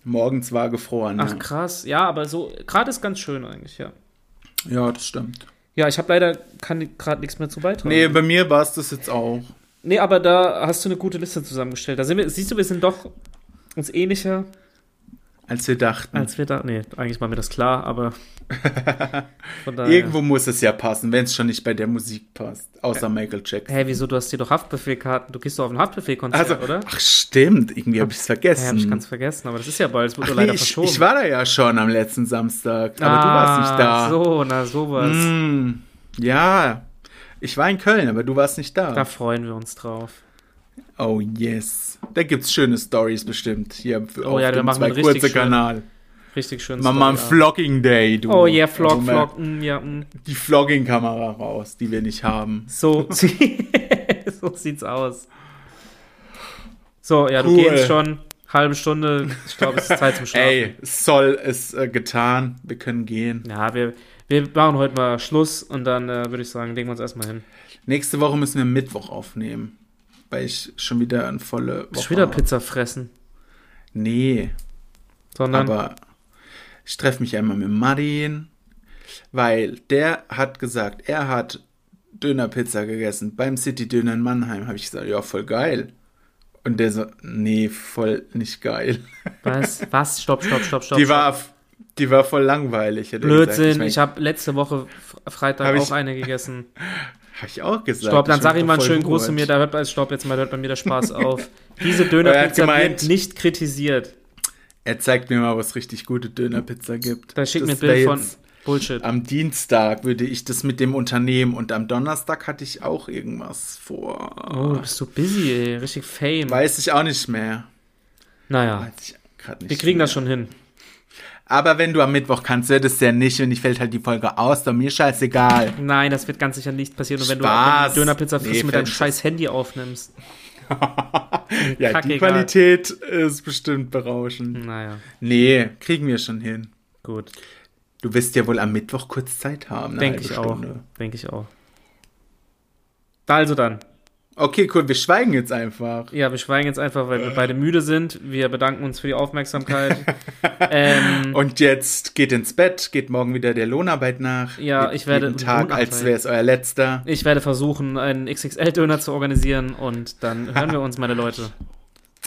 Morgens 0.04 0.50
war 0.52 0.68
gefroren. 0.68 1.20
Ach 1.20 1.30
ja. 1.30 1.36
krass. 1.36 1.84
Ja, 1.84 2.00
aber 2.08 2.26
so, 2.26 2.52
gerade 2.66 2.90
ist 2.90 3.00
ganz 3.00 3.18
schön 3.20 3.44
eigentlich, 3.44 3.78
ja. 3.78 3.92
ja, 4.68 4.90
das 4.90 5.06
stimmt. 5.06 5.46
Ja, 5.74 5.88
ich 5.88 5.98
habe 5.98 6.12
leider 6.12 6.38
gerade 6.98 7.20
nichts 7.20 7.38
mehr 7.38 7.48
zu 7.48 7.60
beitragen. 7.60 7.88
Nee, 7.88 8.08
bei 8.08 8.20
mir 8.20 8.50
war 8.50 8.62
es 8.62 8.72
das 8.72 8.90
jetzt 8.90 9.08
auch. 9.08 9.40
Nee, 9.82 9.98
aber 9.98 10.20
da 10.20 10.66
hast 10.66 10.84
du 10.84 10.88
eine 10.88 10.96
gute 10.96 11.18
Liste 11.18 11.42
zusammengestellt. 11.42 11.98
Da 11.98 12.04
sind 12.04 12.18
wir, 12.18 12.28
siehst 12.28 12.50
du, 12.50 12.56
wir 12.56 12.64
sind 12.64 12.82
doch 12.84 13.10
uns 13.74 13.92
ähnlicher, 13.92 14.44
Als 15.52 15.68
wir 15.68 15.76
dachten. 15.76 16.16
als 16.16 16.38
wir 16.38 16.46
da. 16.46 16.62
Nee, 16.64 16.80
eigentlich 16.96 17.20
war 17.20 17.28
mir 17.28 17.36
das 17.36 17.50
klar, 17.50 17.84
aber. 17.84 18.12
Irgendwo 19.66 20.20
muss 20.22 20.46
es 20.46 20.60
ja 20.62 20.72
passen, 20.72 21.12
wenn 21.12 21.24
es 21.24 21.34
schon 21.34 21.46
nicht 21.46 21.62
bei 21.62 21.74
der 21.74 21.86
Musik 21.86 22.32
passt. 22.34 22.68
Außer 22.82 23.08
Michael 23.08 23.42
Jackson. 23.44 23.74
Hä, 23.76 23.84
wieso? 23.86 24.06
Du 24.06 24.16
hast 24.16 24.30
dir 24.32 24.38
doch 24.38 24.48
Haftbefehlkarten. 24.50 25.30
Du 25.32 25.38
gehst 25.38 25.58
doch 25.58 25.66
auf 25.66 25.70
ein 25.70 25.78
Haftbefehlkonzert, 25.78 26.50
Also, 26.50 26.64
oder? 26.64 26.80
ach 26.86 26.98
stimmt, 27.00 27.76
irgendwie 27.76 28.00
habe 28.00 28.10
ich 28.12 28.16
es 28.18 28.22
Ja, 28.28 28.34
vergessen. 28.34 28.68
hab 28.68 28.76
ich 28.76 28.88
ganz 28.90 29.06
vergessen, 29.06 29.48
aber 29.48 29.58
das 29.58 29.68
ist 29.68 29.78
ja 29.78 29.88
bald. 29.88 30.10
Es 30.12 30.16
wird 30.16 30.24
Ach 30.24 30.28
nur 30.30 30.36
nee, 30.36 30.42
leider 30.42 30.54
ich, 30.54 30.60
verschoben. 30.60 30.88
ich 30.88 30.98
war 31.00 31.14
da 31.14 31.26
ja 31.26 31.44
schon 31.46 31.78
am 31.78 31.88
letzten 31.90 32.24
Samstag, 32.26 32.92
aber 33.00 33.22
du 33.22 33.28
Ah, 33.28 33.34
warst 33.34 33.60
nicht 33.70 33.78
da. 33.80 34.08
So, 34.10 34.44
na 34.44 34.64
sowas. 34.64 35.16
Mm, 35.16 35.70
ja, 36.18 36.82
ich 37.40 37.56
war 37.56 37.68
in 37.70 37.78
Köln, 37.78 38.08
aber 38.08 38.24
du 38.24 38.34
warst 38.36 38.56
nicht 38.58 38.76
da. 38.76 38.92
Da 38.92 39.04
freuen 39.04 39.44
wir 39.44 39.54
uns 39.54 39.74
drauf. 39.74 40.10
Oh 40.98 41.20
yes. 41.20 41.98
Da 42.14 42.22
gibt's 42.22 42.52
schöne 42.52 42.78
Stories 42.78 43.24
bestimmt 43.24 43.72
hier 43.72 44.06
Oh 44.24 44.38
ja, 44.38 44.46
wir 44.48 44.52
dem 44.52 44.66
machen 44.66 44.78
zwei 44.78 44.90
kurze 44.90 45.20
schönen 45.20 45.32
Kanal. 45.32 45.82
Richtig 46.34 46.62
schön. 46.62 46.80
Mach 46.80 46.94
mal 46.94 47.10
einen 47.10 47.18
Vlogging 47.18 47.82
Day, 47.82 48.18
du. 48.18 48.30
Oh 48.32 48.46
yeah, 48.46 48.66
Vlog, 48.66 48.92
Also 48.92 49.02
Vlog. 49.02 49.38
Mm, 49.38 49.60
ja, 49.62 49.80
mm. 49.80 50.06
Die 50.26 50.34
Vlogging-Kamera 50.34 51.32
raus, 51.32 51.76
die 51.76 51.90
wir 51.90 52.00
nicht 52.00 52.24
haben. 52.24 52.64
So, 52.68 53.06
so 54.40 54.56
sieht's 54.56 54.82
aus. 54.82 55.28
So, 57.02 57.28
ja, 57.28 57.42
du 57.42 57.50
Cool. 57.50 57.70
gehst 57.70 57.86
schon. 57.86 58.18
Halbe 58.48 58.74
Stunde. 58.74 59.28
Ich 59.46 59.56
glaube, 59.56 59.78
es 59.78 59.90
ist 59.90 59.98
Zeit 59.98 60.16
zum 60.16 60.26
Schlafen. 60.26 60.48
Ey, 60.48 60.74
soll 60.82 61.38
es 61.42 61.74
äh, 61.74 61.88
getan. 61.88 62.56
Wir 62.62 62.76
können 62.76 63.04
gehen. 63.04 63.44
Ja, 63.48 63.74
wir, 63.74 63.92
wir 64.28 64.48
machen 64.54 64.76
heute 64.76 64.94
mal 64.94 65.18
Schluss 65.18 65.62
und 65.62 65.84
dann 65.84 66.08
äh, 66.08 66.30
würde 66.30 66.42
ich 66.42 66.50
sagen, 66.50 66.74
legen 66.74 66.88
wir 66.88 66.92
uns 66.92 67.00
erstmal 67.00 67.26
hin. 67.26 67.44
Nächste 67.84 68.20
Woche 68.20 68.36
müssen 68.38 68.58
wir 68.58 68.64
Mittwoch 68.64 69.10
aufnehmen. 69.10 69.78
Weil 70.32 70.46
ich 70.46 70.72
schon 70.76 70.98
wieder 70.98 71.28
eine 71.28 71.38
volle 71.38 71.88
Woche 71.92 72.04
Schon 72.04 72.16
wieder. 72.16 72.26
Pizza 72.26 72.58
fressen. 72.58 73.10
Nee, 73.92 74.48
Sondern. 75.36 75.68
aber 75.68 75.94
ich 76.86 76.96
treffe 76.96 77.22
mich 77.22 77.36
einmal 77.36 77.58
mit 77.58 77.68
Martin, 77.68 78.48
weil 79.30 79.76
der 79.90 80.24
hat 80.30 80.58
gesagt, 80.58 81.06
er 81.06 81.28
hat 81.28 81.62
Dönerpizza 82.14 82.84
gegessen 82.86 83.36
beim 83.36 83.58
City 83.58 83.86
Döner 83.86 84.14
in 84.14 84.22
Mannheim. 84.22 84.66
Habe 84.68 84.76
ich 84.76 84.84
gesagt, 84.84 85.06
ja, 85.06 85.20
voll 85.20 85.44
geil. 85.44 85.92
Und 86.64 86.80
der 86.80 86.90
so, 86.92 87.04
nee, 87.20 87.68
voll 87.68 88.24
nicht 88.32 88.62
geil. 88.62 89.00
was? 89.42 89.86
Was? 89.90 90.22
Stopp, 90.22 90.42
stopp, 90.42 90.62
stopp, 90.62 90.82
stopp. 90.82 90.96
die, 90.96 91.10
war, 91.10 91.38
die 91.98 92.08
war 92.08 92.24
voll 92.24 92.42
langweilig. 92.44 93.10
Blödsinn. 93.10 93.66
gesagt. 93.80 93.90
Ich 93.90 93.98
habe 93.98 94.18
letzte 94.18 94.54
Woche 94.54 94.86
Freitag 95.28 95.66
Hab 95.66 95.76
auch 95.76 95.82
ich- 95.88 95.92
eine 95.92 96.14
gegessen. 96.14 96.64
Hab 97.42 97.48
ich 97.48 97.60
auch 97.60 97.82
gesagt. 97.82 98.12
Stopp, 98.12 98.26
dann 98.26 98.36
Ich 98.36 98.42
sag 98.44 98.56
ihm 98.56 98.66
mal 98.66 98.74
einen 98.74 98.82
schönen 98.82 99.02
Gruß 99.02 99.26
zu 99.26 99.32
mir. 99.32 99.46
Da 99.46 99.58
hört 99.58 99.72
bei, 99.72 99.84
Stopp, 99.84 100.12
jetzt 100.12 100.24
mal 100.26 100.36
hört 100.36 100.52
bei 100.52 100.56
mir 100.56 100.68
der 100.68 100.76
Spaß 100.76 101.10
auf. 101.12 101.48
Diese 101.82 102.04
Er 102.04 102.08
Dönerpizza 102.08 102.66
wird 102.68 103.02
nicht 103.02 103.34
kritisiert. 103.34 104.14
Er 104.84 105.00
zeigt 105.00 105.28
mir 105.28 105.40
mal, 105.40 105.56
was 105.56 105.74
richtig 105.74 106.06
gute 106.06 106.30
Dönerpizza 106.30 106.98
gibt. 106.98 107.36
Da 107.36 107.44
schickt 107.44 107.66
mir 107.66 107.72
ein 107.72 107.78
Bild 107.78 108.06
von 108.06 108.20
Bullshit. 108.64 109.02
Am 109.02 109.24
Dienstag 109.24 110.04
würde 110.04 110.24
ich 110.24 110.44
das 110.44 110.62
mit 110.62 110.78
dem 110.78 110.94
Unternehmen 110.94 111.54
und 111.54 111.72
am 111.72 111.88
Donnerstag 111.88 112.46
hatte 112.46 112.62
ich 112.62 112.82
auch 112.82 113.08
irgendwas 113.08 113.76
vor. 113.76 114.36
Oh, 114.54 114.78
bist 114.78 115.00
du 115.00 115.06
busy, 115.06 115.50
ey. 115.52 115.76
Richtig 115.78 116.04
Fame. 116.04 116.48
Weiß 116.48 116.78
ich 116.78 116.92
auch 116.92 117.02
nicht 117.02 117.26
mehr. 117.26 117.64
naja, 118.48 118.92
wir 119.58 119.76
kriegen 119.76 119.98
mehr. 119.98 120.04
das 120.04 120.12
schon 120.12 120.28
hin. 120.28 120.46
Aber 121.46 121.76
wenn 121.78 121.92
du 121.92 122.00
am 122.00 122.12
Mittwoch 122.12 122.42
kannst, 122.42 122.68
wird 122.70 122.84
es 122.84 122.98
ja 123.00 123.12
nicht, 123.12 123.38
wenn 123.38 123.50
ich 123.50 123.60
fällt 123.60 123.78
halt 123.80 123.92
die 123.92 123.98
Folge 123.98 124.38
aus, 124.38 124.62
dann 124.62 124.78
mir 124.78 124.90
scheißegal. 124.90 125.72
Nein, 125.80 126.10
das 126.10 126.26
wird 126.28 126.38
ganz 126.38 126.56
sicher 126.56 126.72
nicht 126.72 126.96
passieren. 126.96 127.20
Und 127.22 127.28
wenn 127.28 127.38
du 127.38 127.44
Spaß. 127.44 127.94
du 127.94 128.00
Dönerpizza 128.00 128.38
frisst 128.38 128.52
Nee, 128.54 128.60
und 128.60 128.66
mit 128.66 128.74
deinem 128.74 128.86
scheiß 128.86 129.24
Handy 129.24 129.48
aufnimmst. 129.48 130.12
Ja, 131.78 131.88
die 131.88 131.92
Kackegal. 131.92 132.30
Qualität 132.30 132.88
ist 132.90 133.42
bestimmt 133.44 133.90
berauschend. 133.90 134.64
Naja, 134.64 134.96
Nee, 135.20 135.68
kriegen 135.80 136.06
wir 136.06 136.16
schon 136.16 136.40
hin. 136.40 136.68
gut. 137.02 137.30
Du 138.00 138.14
wirst 138.14 138.34
ja 138.36 138.46
wohl 138.46 138.58
am 138.58 138.72
Mittwoch 138.72 139.06
kurz 139.06 139.38
Zeit 139.38 139.68
haben. 139.68 139.98
Denke 139.98 140.22
ich 140.22 140.36
auch. 140.38 140.44
Stunde. 140.56 140.80
Denke 140.98 141.16
ich 141.16 141.28
auch. 141.28 141.44
Also 143.26 143.54
dann. 143.54 143.80
Okay, 144.34 144.66
cool, 144.74 144.88
wir 144.88 144.94
schweigen 144.94 145.34
jetzt 145.34 145.52
einfach. 145.52 146.10
Ja, 146.12 146.30
wir 146.30 146.38
schweigen 146.38 146.66
jetzt 146.66 146.78
einfach, 146.78 147.08
weil 147.08 147.20
wir 147.20 147.30
beide 147.30 147.52
müde 147.52 147.82
sind. 147.82 148.18
Wir 148.22 148.48
bedanken 148.48 148.82
uns 148.82 148.98
für 149.00 149.06
die 149.08 149.14
Aufmerksamkeit. 149.14 149.96
ähm, 150.70 151.34
Und 151.34 151.60
jetzt 151.60 152.14
geht 152.14 152.32
ins 152.32 152.54
Bett, 152.54 152.90
geht 152.92 153.10
morgen 153.10 153.34
wieder 153.34 153.52
der 153.52 153.66
Lohnarbeit 153.66 154.20
nach. 154.20 154.58
Ja, 154.58 154.84
Lebt 154.84 154.94
ich 154.94 155.06
werde- 155.06 155.26
Jeden 155.26 155.38
Tag, 155.38 155.70
als 155.72 156.02
wäre 156.04 156.16
es 156.16 156.24
euer 156.24 156.42
letzter. 156.42 157.02
ich 157.04 157.24
werde 157.26 157.42
versuchen, 157.42 157.98
einen 157.98 158.26
XXL-Döner 158.26 159.00
zu 159.00 159.12
organisieren 159.12 159.74
und 159.74 160.22
dann 160.22 160.54
hören 160.54 160.72
wir 160.72 160.80
uns, 160.80 160.96
meine 160.96 161.14
Leute. 161.14 161.50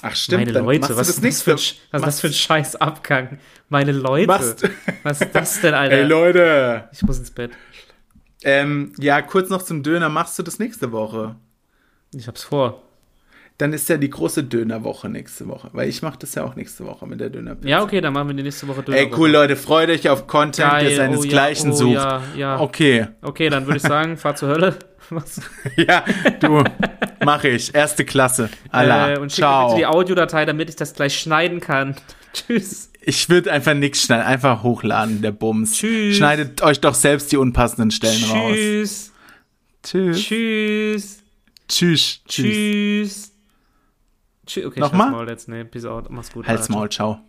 Ach 0.04 0.16
stimmt, 0.16 0.42
meine 0.42 0.52
dann 0.52 0.66
Leute, 0.66 0.80
machst 0.82 0.98
was, 0.98 1.10
ist 1.10 1.24
das 1.26 1.42
für 1.42 1.54
Sch- 1.56 1.76
was 1.92 2.02
ist 2.02 2.06
das 2.08 2.20
für 2.22 2.28
ein 2.28 2.34
scheiß 2.34 2.76
Abgang? 2.76 3.40
Meine 3.70 3.94
Leute. 3.94 4.28
Machst, 4.28 4.70
Was 5.04 5.22
ist 5.22 5.34
das 5.34 5.62
denn, 5.62 5.74
Alter? 5.74 5.96
ey 5.96 6.04
Leute. 6.04 6.84
ich 6.92 7.02
muss 7.02 7.18
ins 7.18 7.32
Bett. 7.32 7.52
Ähm, 8.44 8.92
ja, 9.00 9.22
kurz 9.24 9.50
noch 9.50 9.64
zum 9.64 9.82
Döner. 9.82 10.10
Machst 10.10 10.38
du 10.38 10.44
das 10.44 10.60
nächste 10.60 10.92
Woche? 10.92 11.36
Ich 12.18 12.28
hab's 12.28 12.44
vor. 12.44 12.82
Dann 13.58 13.72
ist 13.72 13.88
ja 13.88 13.96
die 13.96 14.10
große 14.10 14.44
Dönerwoche 14.44 15.08
nächste 15.08 15.48
Woche. 15.48 15.70
Weil 15.72 15.88
ich 15.88 16.02
mache 16.02 16.20
das 16.20 16.36
ja 16.36 16.44
auch 16.44 16.56
nächste 16.56 16.86
Woche 16.86 17.08
mit 17.08 17.22
der 17.22 17.30
Dönerpizza. 17.30 17.70
Ja, 17.70 17.84
okay, 17.84 18.02
dann 18.02 18.12
machen 18.12 18.28
wir 18.28 18.36
die 18.36 18.44
nächste 18.44 18.68
Woche 18.68 18.84
Döner. 18.84 18.98
Ey, 18.98 19.12
cool, 19.16 19.30
Leute. 19.30 19.56
Freut 19.56 19.90
euch 19.90 20.10
auf 20.10 20.28
Content, 20.28 20.70
Geil, 20.70 20.88
der 20.88 20.96
seinesgleichen 20.98 21.72
oh, 21.72 21.74
ja, 21.74 21.78
oh, 21.78 21.80
sucht. 21.80 21.94
Ja, 21.94 22.24
ja. 22.36 22.60
Okay. 22.60 23.08
Okay, 23.22 23.50
dann 23.50 23.66
würde 23.66 23.78
ich 23.78 23.84
sagen, 23.84 24.18
fahr 24.18 24.36
zur 24.36 24.50
Hölle. 24.50 24.78
Was? 25.10 25.40
Ja, 25.78 26.04
du. 26.40 26.64
Mache 27.24 27.50
ich. 27.50 27.74
Erste 27.74 28.04
Klasse. 28.04 28.50
Allah. 28.72 29.14
Äh, 29.14 29.20
und 29.20 29.32
schick 29.32 29.46
mir 29.46 29.52
bitte 29.52 29.68
Ciao. 29.68 29.78
die 29.78 29.86
Audiodatei, 29.86 30.46
damit 30.46 30.70
ich 30.70 30.76
das 30.76 30.94
gleich 30.94 31.18
schneiden 31.18 31.62
kann. 31.62 31.96
Tschüss. 32.34 32.92
Ich 33.02 33.30
würde 33.30 33.52
einfach 33.52 33.74
nichts 33.74 34.02
schneiden. 34.02 34.26
Einfach 34.26 34.64
hochladen, 34.64 35.22
der 35.22 35.32
Bums. 35.32 35.78
Tschüss. 35.78 36.18
Schneidet 36.18 36.62
euch 36.62 36.82
doch 36.82 36.96
selbst 36.96 37.32
die 37.32 37.38
unpassenden 37.38 37.92
Stellen 37.92 38.24
raus. 38.26 38.52
Tschüss. 38.52 39.12
Tschüss. 39.84 40.20
Tschüss. 40.20 41.25
Tschüss. 41.68 42.22
Tschüss. 42.28 43.32
Tschüss. 44.46 44.66
Okay, 44.66 44.80
Nochmal? 44.80 45.08
halt's 45.08 45.12
Maul 45.12 45.30
jetzt. 45.30 45.48
Nee, 45.48 45.64
peace 45.64 45.86
out. 45.86 46.10
Mach's 46.10 46.32
gut. 46.32 46.48
Halt's. 46.48 46.70
Maul. 46.70 46.90
Ciao. 46.90 47.22